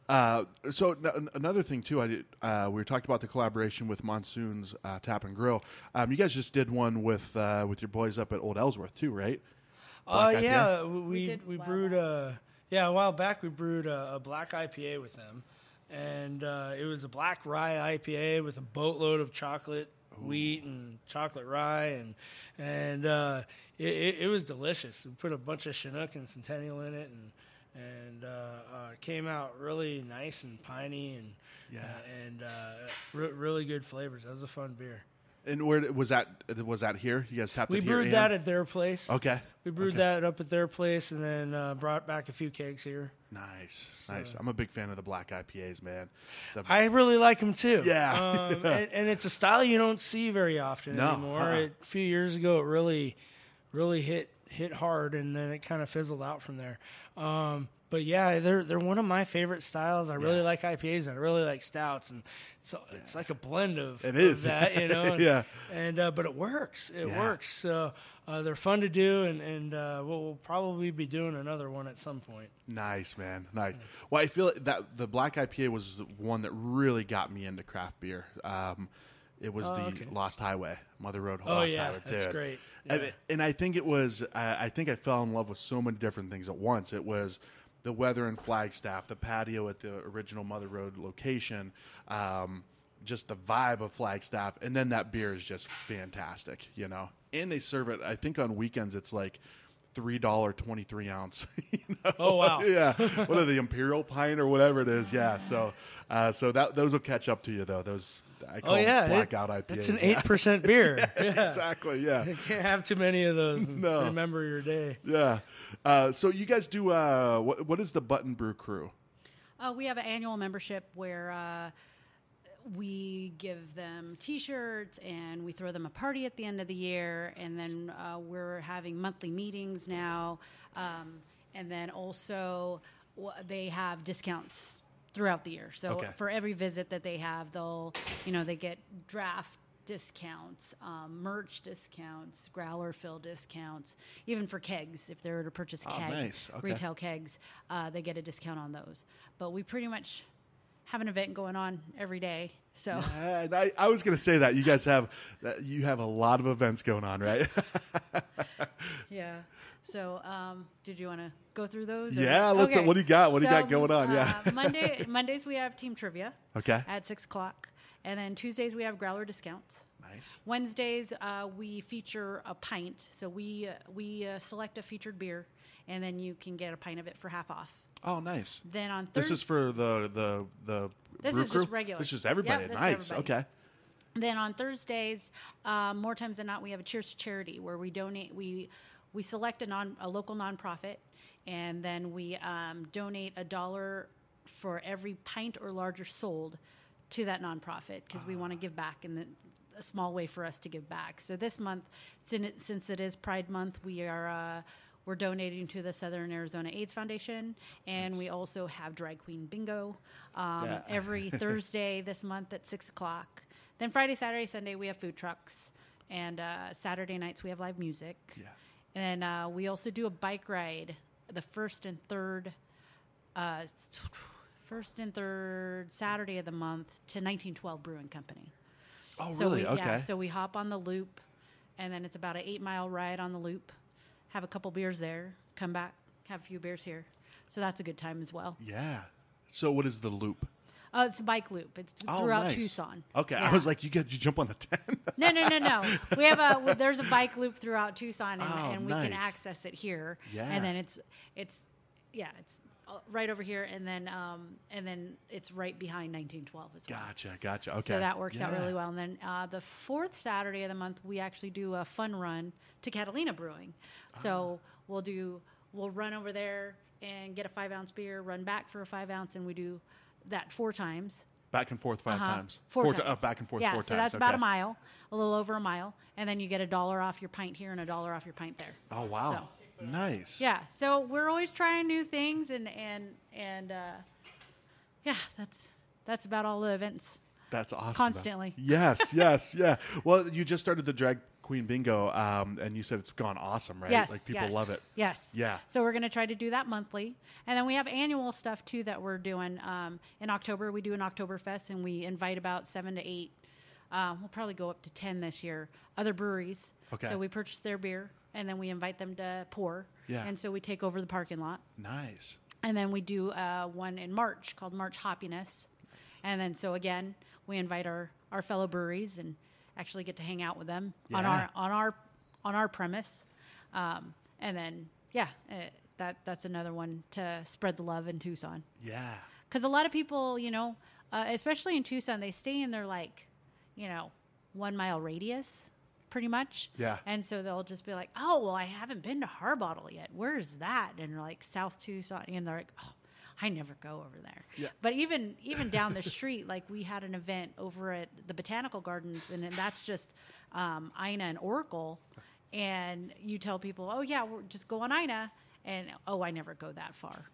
[0.09, 4.03] Uh, so n- another thing too, I did, uh, we talked about the collaboration with
[4.03, 5.63] Monsoon's uh, Tap and Grill.
[5.95, 8.93] Um, you guys just did one with uh, with your boys up at Old Ellsworth
[8.95, 9.41] too, right?
[10.05, 12.37] Uh, yeah, we we, we a brewed a
[12.69, 13.41] yeah a while back.
[13.41, 15.41] We brewed a, a black IPA with them,
[15.89, 19.89] and uh, it was a black rye IPA with a boatload of chocolate
[20.21, 22.15] wheat and chocolate rye, and
[22.57, 23.41] and uh,
[23.77, 25.05] it, it, it was delicious.
[25.05, 27.31] We put a bunch of Chinook and Centennial in it, and
[27.75, 31.33] and uh, uh, came out really nice and piney, and
[31.71, 31.81] Yeah.
[32.25, 32.47] and uh,
[33.13, 34.23] re- really good flavors.
[34.23, 35.03] That was a fun beer.
[35.45, 36.27] And where was that?
[36.65, 37.27] Was that here?
[37.29, 37.91] You guys tapped We it here.
[37.91, 39.05] We brewed and- that at their place.
[39.09, 39.41] Okay.
[39.65, 39.97] We brewed Okay.
[39.97, 43.11] that up at their place, and then uh, brought back a few kegs here.
[43.31, 44.35] Nice, nice.
[44.39, 46.09] I'm a big fan of the black IPAs, man.
[46.53, 47.81] The- I really like them too.
[47.85, 48.13] Yeah.
[48.13, 51.39] um, and, and it's a style you don't see very often No, anymore.
[51.39, 51.55] uh-uh.
[51.55, 53.15] It, a few years ago, it really,
[53.71, 56.77] really hit hit hard, and then it kind of fizzled out from there.
[57.17, 60.09] Um, but yeah, they're they're one of my favorite styles.
[60.09, 60.41] I really Yeah.
[60.41, 62.23] like IPAs, and I really like stouts, and
[62.59, 64.43] so it's like a blend of It of is.
[64.43, 65.03] that, you know.
[65.03, 65.43] And, Yeah.
[65.71, 66.89] and uh, but it works.
[66.89, 67.19] It Yeah.
[67.19, 67.53] works.
[67.53, 67.93] So.
[68.25, 71.89] Uh, they're fun to do, and and uh, we'll, we'll probably be doing another one
[71.89, 72.47] at some point.
[72.69, 73.45] Nice, man.
[73.51, 73.75] Nice.
[74.09, 77.63] Well, I feel that the black IPA was the one that really got me into
[77.63, 78.23] craft beer.
[78.45, 78.87] Um,
[79.41, 80.05] it was Oh, the okay.
[80.09, 82.01] Lost Highway, Mother Road Oh, Lost yeah, Highway.
[82.05, 82.31] that's dude.
[82.31, 82.59] great.
[82.85, 84.23] And, and I think it was.
[84.33, 86.93] I I think I fell in love with so many different things at once.
[86.93, 87.39] It was
[87.83, 91.71] the weather in Flagstaff, the patio at the original Mother Road location.
[92.07, 92.63] Um,
[93.05, 97.09] just the vibe of Flagstaff, and then that beer is just fantastic, you know.
[97.33, 97.99] And they serve it.
[98.01, 99.39] I think on weekends it's like
[99.93, 101.45] three dollar twenty three ounce.
[101.71, 102.11] you know?
[102.17, 102.61] Oh, wow.
[102.65, 102.93] yeah,
[103.25, 105.11] what are the Imperial Pint or whatever it is?
[105.11, 105.73] Yeah, so
[106.09, 107.81] uh, so that those will catch up to you though.
[107.81, 108.21] Those
[108.51, 109.77] I call Oh yeah, them it- blackout IPAs.
[109.77, 110.05] It's an yeah.
[110.05, 110.97] eight percent beer.
[111.21, 111.47] yeah.
[111.47, 111.99] exactly.
[111.99, 112.25] Yeah.
[112.25, 114.03] You can't have too many of those and No.
[114.05, 114.97] remember your day.
[115.05, 115.39] Yeah.
[115.85, 117.65] Uh, so you guys do uh, what?
[117.67, 118.91] What is the Button Brew Crew?
[119.59, 121.69] Uh, we have an annual membership where uh,
[122.75, 126.73] we give them T-shirts and we throw them a party at the end of the
[126.73, 130.39] year, and then uh, we're having monthly meetings now,
[130.75, 131.19] um,
[131.55, 132.81] and then also
[133.15, 134.81] w- they have discounts
[135.13, 135.71] throughout the year.
[135.75, 136.09] So Okay.
[136.15, 137.95] for every visit that they have, they'll
[138.25, 143.95] you know they get draft discounts, um, merch discounts, growler fill discounts,
[144.27, 146.49] even for kegs if they were to purchase a Oh, keg, nice.
[146.57, 146.61] Okay.
[146.61, 147.37] retail kegs,
[147.69, 149.03] uh, they get a discount on those.
[149.39, 150.23] But we pretty much
[150.85, 152.51] have an event going on every day.
[152.75, 155.09] So And I, I was going to say that you guys have
[155.41, 157.47] that you have a lot of events going on, right?
[159.09, 159.39] yeah.
[159.91, 162.17] So um, did you want to go through those?
[162.17, 163.31] or- Yeah, let's- what do you got?
[163.31, 164.11] What do you got going on?
[164.11, 164.41] Yeah.
[164.45, 166.83] uh, Monday Mondays we have team trivia okay.
[166.87, 167.69] at six o'clock,
[168.03, 169.81] and then Tuesdays we have growler discounts.
[170.01, 170.39] Nice.
[170.45, 173.07] Wednesdays uh, we feature a pint.
[173.11, 175.47] So we uh, we uh, select a featured beer,
[175.87, 177.71] and then you can get a pint of it for half off.
[178.03, 178.61] Oh, nice.
[178.69, 180.89] Then on This is for the the the
[181.21, 181.61] This is crew?
[181.61, 181.99] just regular.
[181.99, 182.63] This is everybody.
[182.63, 183.11] Yep, this is nice.
[183.11, 183.33] everybody.
[183.33, 183.45] Okay.
[184.15, 185.31] Then on Thursdays,
[185.65, 188.35] um, more times than not, we have a Cheers to Charity where we donate.
[188.35, 188.69] We
[189.13, 190.97] we select a non a local nonprofit,
[191.47, 194.07] and then we um, donate a dollar
[194.45, 196.57] for every pint or larger sold
[197.11, 199.25] to that nonprofit because we want to give back in the,
[199.77, 201.21] a small way for us to give back.
[201.21, 201.83] So this month,
[202.25, 204.27] since it, since it is Pride Month, we are.
[204.29, 204.61] Uh,
[205.05, 207.55] we're donating to the Southern Arizona AIDS Foundation,
[207.85, 209.97] and we also have Drag Queen Bingo
[210.33, 210.79] um, Yeah.
[210.89, 213.43] every Thursday this month at six o'clock.
[213.79, 215.71] Then Friday, Saturday, Sunday we have food trucks,
[216.09, 218.15] and uh, Saturday nights we have live music.
[218.37, 218.45] Yeah.
[218.95, 220.95] And uh, we also do a bike ride
[221.33, 222.53] the first and third,
[223.35, 223.61] uh,
[224.63, 228.51] first and third Saturday of the month to 1912 Brewing Company.
[229.19, 229.61] Oh, So really?
[229.63, 229.81] we, okay.
[229.83, 231.21] Yeah, so we hop on the loop,
[231.79, 233.71] and then it's about an eight mile ride on the loop.
[234.29, 235.93] Have a couple beers there, come back,
[236.27, 237.05] have a few beers here.
[237.49, 238.57] So that's a good time as well.
[238.59, 239.01] yeah.
[239.51, 240.47] So what is the loop?
[240.93, 241.77] Oh, it's a bike loop.
[241.79, 242.55] It's Oh, throughout nice.
[242.55, 243.03] Tucson.
[243.15, 244.79] Okay, I was like, you get you jump on the ten.
[245.17, 245.81] No, no, no, no.
[246.17, 249.65] We have a there's a bike loop throughout Tucson, and, Oh, and we can access
[249.65, 250.17] it here.
[250.31, 250.47] Yeah.
[250.49, 250.99] And then it's
[251.35, 251.61] it's
[252.13, 252.59] yeah it's
[253.09, 256.99] right over here, and then um and then it's right behind 1912 as well.
[256.99, 257.71] gotcha, gotcha.
[257.77, 257.81] Okay.
[257.81, 258.89] So that works out really well.
[258.89, 262.53] And then uh, the fourth Saturday of the month, we actually do a fun run
[262.83, 263.73] to Catalina Brewing.
[264.15, 264.67] So Ah.
[264.87, 265.41] we'll do
[265.73, 269.09] we'll run over there and get a five ounce beer, run back for a five
[269.09, 269.79] ounce, and we do
[270.29, 271.23] that four times.
[271.51, 272.25] Back and forth 5 Uh-huh.
[272.35, 272.59] times.
[272.69, 273.09] Four, ti- times.
[273.09, 273.89] uh, back and forth Yeah, four so times.
[273.89, 274.75] So that's about a mile,
[275.11, 277.71] a little over a mile, and then you get a dollar off your pint here
[277.71, 278.75] and a dollar off your pint there.
[278.91, 279.49] Oh wow.
[279.81, 280.39] Nice.
[280.41, 283.91] Yeah, so we're always trying new things, and and and uh,
[285.05, 285.67] yeah, that's
[286.05, 287.05] that's about all the events.
[287.51, 287.93] That's awesome.
[287.93, 288.53] Constantly.
[288.57, 289.75] Yes, yes, yeah.
[290.03, 293.83] Well, you just started the drag Queen Bingo, um, and you said it's gone awesome,
[293.83, 293.91] right?
[293.91, 294.81] Yes, like people yes, love it.
[294.95, 295.29] Yes.
[295.33, 295.57] Yeah.
[295.69, 297.15] So we're going to try to do that monthly,
[297.45, 299.59] and then we have annual stuff too that we're doing.
[299.59, 303.31] Um, in October, we do an Oktoberfest, and we invite about seven to eight.
[303.91, 305.67] Uh, we'll probably go up to ten this year.
[305.97, 306.71] Other breweries.
[306.93, 307.09] Okay.
[307.09, 309.85] So we purchase their beer, and then we invite them to pour.
[310.07, 310.25] Yeah.
[310.25, 312.37] And so we take over the parking lot, Nice.
[312.63, 315.67] and then we do uh, one in March called March Hoppiness,
[316.23, 317.15] and then so again
[317.47, 319.35] we invite our our fellow breweries and
[319.77, 321.95] actually get to hang out with them on our on our
[322.45, 323.11] on our premise,
[323.73, 325.55] um, and then yeah, uh,
[325.97, 329.13] that that's another one to spread the love in Tucson Yeah.
[329.47, 330.75] because a lot of people, you know,
[331.11, 333.27] uh, especially in Tucson, they stay in their like,
[333.75, 334.11] you know,
[334.53, 335.49] one mile radius,
[336.09, 336.69] pretty much.
[336.77, 336.97] Yeah.
[337.05, 340.09] And so they'll just be like, "Oh, well, I haven't been to Harbottle yet.
[340.13, 342.91] Where's that?" And like, "South Tucson," and they're like, "Oh."
[343.41, 344.45] I never go over there.
[344.57, 344.67] Yeah.
[344.81, 348.79] But even even down the street, like we had an event over at the botanical
[348.81, 350.09] gardens, and that's just
[350.53, 351.99] um, Ina and Oracle.
[352.51, 355.31] And you tell people, "Oh yeah, we're just go on Ina,"
[355.65, 357.25] and oh, I never go that far.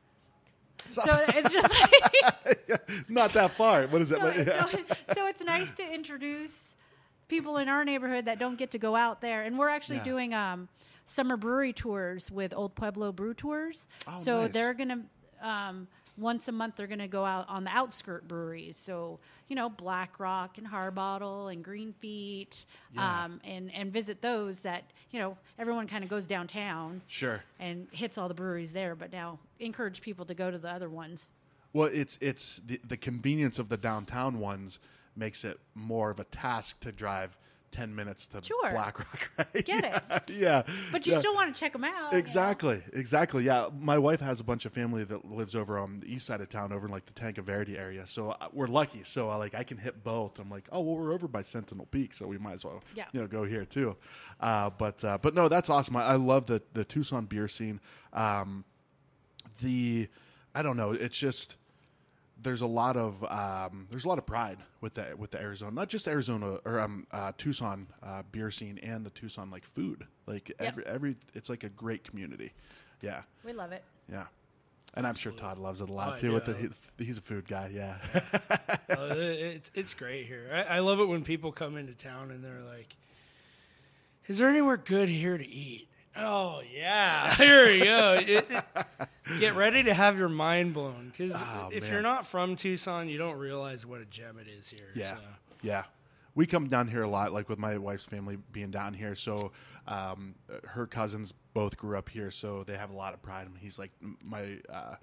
[0.89, 3.86] So it's just like Not that far.
[3.88, 4.20] What is it?
[4.20, 4.66] so, Yeah.
[4.66, 4.80] so,
[5.14, 6.74] so it's nice to introduce
[7.28, 9.43] people in our neighborhood that don't get to go out there.
[9.43, 10.04] And we're actually Yeah.
[10.06, 10.70] doing um,
[11.06, 13.88] summer brewery tours with Old Pueblo Brew Tours.
[14.08, 14.54] Oh, so nice.
[14.54, 15.00] they're going to.
[15.41, 15.87] Um,
[16.17, 18.75] once a month, they're going to go out on the outskirt breweries.
[18.75, 23.23] So, you know, Black Rock and Harbottle and Green Feet, Yeah.
[23.23, 27.41] um, and, and visit those that, you know, everyone kind of goes downtown Sure.
[27.57, 30.89] and hits all the breweries there, but now encourage people to go to the other
[30.89, 31.29] ones.
[31.71, 34.79] Well, it's it's the, the convenience of the downtown ones
[35.15, 37.37] makes it more of a task to drive
[37.72, 38.72] ten minutes to Sure.
[38.72, 39.65] Black Rock, right?
[39.65, 40.30] Get yeah, it.
[40.30, 40.63] Yeah.
[40.91, 41.20] But you yeah.
[41.20, 41.93] still want to check them out.
[41.93, 42.17] you know?
[42.17, 43.43] Exactly, exactly.
[43.43, 46.41] Yeah, my wife has a bunch of family that lives over on the east side
[46.41, 48.05] of town, over in like the Tanque Verde area.
[48.07, 49.01] So uh, we're lucky.
[49.03, 50.39] So uh, like I can hit both.
[50.39, 53.05] I'm like, oh well, we're over by Sentinel Peak, so we might as well, Yeah.
[53.13, 53.95] you know, go here too.
[54.39, 55.95] Uh, but uh, but no, that's awesome.
[55.95, 57.80] I, I love the the Tucson beer scene.
[58.13, 58.63] Um,
[59.61, 60.07] the
[60.55, 60.91] I don't know.
[60.91, 61.55] It's just
[62.41, 65.71] there's a lot of um, there's a lot of pride with the with the Arizona,
[65.71, 70.05] not just Arizona or um, uh, Tucson uh, beer scene and the Tucson like food.
[70.25, 72.53] Like every every it's like a great community.
[73.01, 73.83] Yeah, We love it.
[74.11, 74.25] yeah.
[74.95, 76.33] And I'm sure Todd loves it a lot Oh, too.
[76.33, 76.53] With the,
[76.97, 77.69] he, he's a food guy.
[77.73, 77.97] Yeah,
[78.89, 80.49] Uh, it's it's great here.
[80.51, 82.95] I, I love it when people come into town and they're like,
[84.27, 88.14] "Is there anywhere good here to eat?" Oh yeah, here we go.
[88.20, 88.66] It- it-
[89.39, 91.91] get ready to have your mind blown because Oh, if man.
[91.91, 94.89] you're not from Tucson, you don't realize what a gem it is here.
[94.95, 95.22] Yeah, so.
[95.62, 95.84] yeah.
[96.36, 99.14] We come down here a lot, like with my wife's family being down here.
[99.14, 99.51] So
[99.88, 100.36] um,
[100.66, 103.45] her cousins both grew up here, so they have a lot of pride.
[103.47, 103.91] And he's like,
[104.24, 104.95] my uh,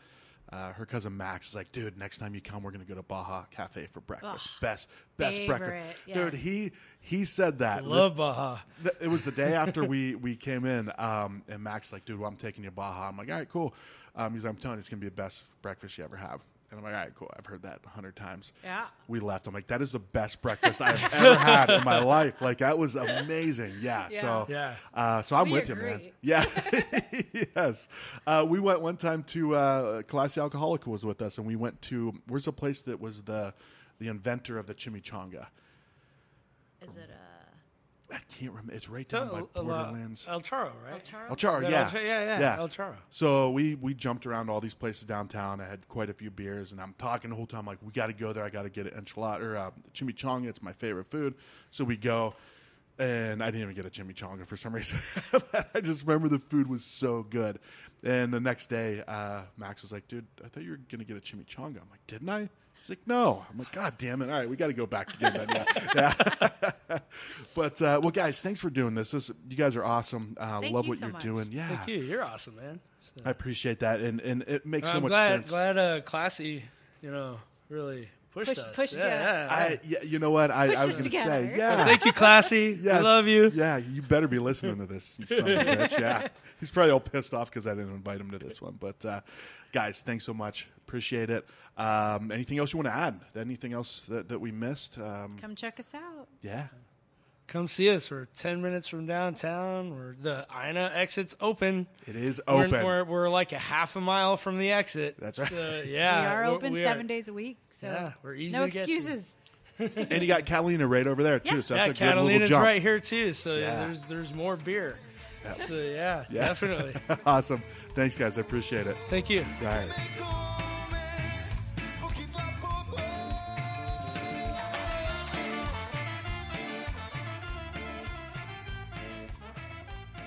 [0.52, 3.02] uh, her cousin Max is like, dude, next time you come, we're gonna go to
[3.02, 4.48] Baja Cafe for breakfast.
[4.54, 5.70] Ugh, best, best breakfast,
[6.06, 6.34] favorite, dude.
[6.40, 7.84] He he said that.
[7.84, 8.58] Love This- Baja.
[8.82, 12.18] Th- it was the day after we we came in, um, and Max like, dude,
[12.20, 13.08] well, I'm taking you to Baja.
[13.08, 13.74] I'm like, all right, cool.
[14.14, 16.40] Um, he's like, I'm telling you, it's gonna be the best breakfast you ever have.
[16.76, 17.30] And I'm like, all right, cool.
[17.36, 18.52] I've heard that a hundred times.
[18.62, 18.84] Yeah.
[19.08, 19.46] We left.
[19.46, 22.34] I'm like, that is the best breakfast I've ever had in my life.
[22.42, 23.76] Like that was amazing.
[23.80, 24.08] Yeah.
[24.10, 24.74] So Yeah.
[24.92, 26.02] Uh, so I'm We with you, man.
[26.20, 26.44] Yeah.
[27.56, 27.88] yes.
[28.26, 31.80] Uh, we went one time to uh, Classy Alcoholic was with us, and we went
[31.82, 33.54] to where's the place that was the
[33.98, 35.46] the inventor of the chimichanga.
[36.82, 37.25] Is it uh,
[38.12, 38.72] I can't remember.
[38.74, 40.26] It's right down by El, El- Borderlands.
[40.28, 40.92] El Charro, right?
[40.92, 41.30] El Charro?
[41.30, 41.90] El Charro, yeah.
[41.92, 42.94] Yeah, yeah, El Charro.
[43.10, 45.60] So we we jumped around all these places downtown.
[45.60, 48.06] I had quite a few beers, and I'm talking the whole time like, we got
[48.06, 48.44] to go there.
[48.44, 50.46] I got to get an enchilada or uh, chimichanga.
[50.46, 51.34] It's my favorite food.
[51.72, 52.34] So we go,
[52.98, 54.98] and I didn't even get a chimichanga for some reason.
[55.74, 57.58] I just remember the food was so good.
[58.04, 61.16] And the next day, uh, Max was like, "Dude, I thought you were gonna get
[61.16, 62.48] a chimichanga." I'm like, "Didn't I?"
[62.86, 64.30] He's like, "No." I'm like, "God damn it!
[64.30, 65.66] All right, we got to go back again." Then.
[65.94, 66.14] Yeah.
[66.88, 66.98] yeah.
[67.54, 69.10] but uh, well, guys, thanks for doing this.
[69.10, 70.36] This you guys are awesome.
[70.38, 71.22] Uh, Thank love you what so you're much.
[71.22, 71.48] doing.
[71.50, 71.68] Yeah.
[71.68, 71.96] Thank you.
[71.96, 72.78] You're awesome, man.
[73.00, 75.50] So- I appreciate that, and and it makes so I'm much glad, sense.
[75.50, 76.64] glad uh, Classy,
[77.02, 78.74] you know, really pushed Push- us.
[78.76, 79.08] pushed yeah, ya.
[79.08, 79.48] yeah, yeah.
[79.50, 80.50] I, yeah, you know what?
[80.50, 81.48] I, Push I was us going to together.
[81.50, 81.84] say, yeah.
[81.84, 82.78] Thank you, Classy.
[82.80, 82.94] Yes.
[82.96, 83.50] I love you.
[83.54, 85.98] Yeah, you better be listening to this, you son of a bitch.
[85.98, 86.28] Yeah,
[86.60, 88.76] he's probably all pissed off because I didn't invite him to this one.
[88.78, 89.20] But uh,
[89.72, 90.68] guys, thanks so much.
[90.86, 91.46] Appreciate it.
[91.76, 93.20] Um, anything else you want to add?
[93.36, 94.98] Anything else that, that we missed?
[94.98, 96.28] Um, come check us out?
[96.42, 96.68] yeah.
[97.48, 98.10] Come see us.
[98.10, 99.94] We're 10 minutes from downtown.
[99.94, 101.86] We're the Ina exit's open.
[102.04, 102.84] It is We're, open.
[102.84, 105.14] we're, we're like a half a mile from the exit.
[105.20, 105.48] That's right.
[105.48, 106.22] So, yeah.
[106.22, 107.58] we are we're- open we seven are- days a week.
[107.80, 108.92] So Yeah, we're easy no to get to.
[108.92, 109.32] excuses.
[109.78, 111.56] and you got Catalina right over there too.
[111.56, 111.60] Yeah.
[111.60, 112.64] So Yeah, that's a good Catalina's jump.
[112.64, 113.32] right here too.
[113.32, 113.60] So yeah.
[113.60, 113.86] Yeah.
[113.86, 114.96] there's there's more beer.
[115.68, 116.48] So yeah, Yeah.
[116.48, 116.94] definitely.
[117.26, 117.62] awesome.
[117.94, 118.38] Thanks, guys.
[118.38, 118.96] I appreciate it.
[119.10, 119.44] Thank you.
[119.60, 119.88] All right.
[122.00, 123.02] Poquito a poco.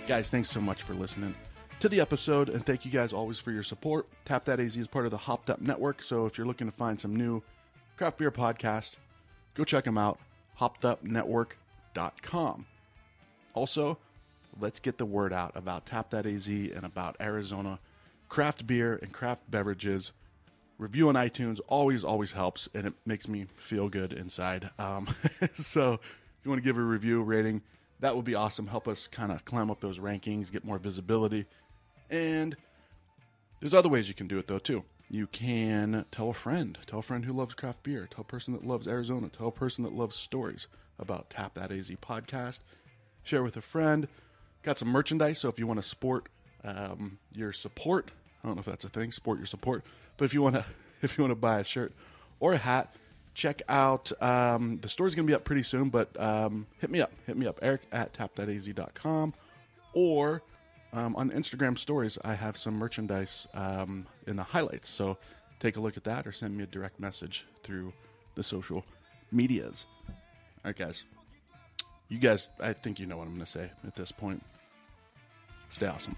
[0.07, 1.35] Guys, thanks so much for listening
[1.79, 4.05] to the episode, and thank you guys always for your support.
[4.25, 6.75] Tap That AZ is part of the Hopped Up Network, so if you're looking to
[6.75, 7.41] find some new
[7.95, 8.97] craft beer podcast,
[9.53, 10.19] go check them out,
[10.59, 12.65] hoppedupnetwork.com.
[13.53, 13.97] Also,
[14.59, 17.79] let's get the word out about Tap That AZ and about Arizona
[18.27, 20.11] craft beer and craft beverages.
[20.77, 24.69] Review on iTunes always, always helps, and it makes me feel good inside.
[24.77, 25.07] Um,
[25.53, 26.01] so, if
[26.43, 27.61] you want to give a review rating,
[28.01, 28.67] that would be awesome.
[28.67, 31.45] Help us kind of climb up those rankings, get more visibility.
[32.09, 32.55] And
[33.59, 34.83] there's other ways you can do it, though, too.
[35.09, 38.53] You can tell a friend, tell a friend who loves craft beer, tell a person
[38.53, 40.67] that loves Arizona, tell a person that loves stories
[40.99, 42.59] about Tap That AZ podcast.
[43.23, 44.07] Share with a friend.
[44.61, 46.27] Got some merchandise, so if you want to sport
[46.63, 48.11] um, your support,
[48.43, 49.83] I don't know if that's a thing, sport your support,
[50.17, 50.65] but if you want to,
[51.01, 51.93] if you want to buy a shirt
[52.39, 52.93] or a hat,
[53.33, 55.89] check out um, the store's going to be up pretty soon.
[55.89, 59.33] But um, hit me up, hit me up, Eric at tapthataz.com,
[59.93, 60.41] or
[60.93, 64.89] um, on Instagram stories, I have some merchandise um, in the highlights.
[64.89, 65.17] So
[65.59, 67.93] take a look at that or send me a direct message through
[68.35, 68.85] the social
[69.31, 69.85] medias.
[70.07, 70.15] All
[70.65, 71.03] right, guys.
[72.07, 74.43] You guys, I think you know what I'm going to say at this point.
[75.69, 76.15] Stay awesome.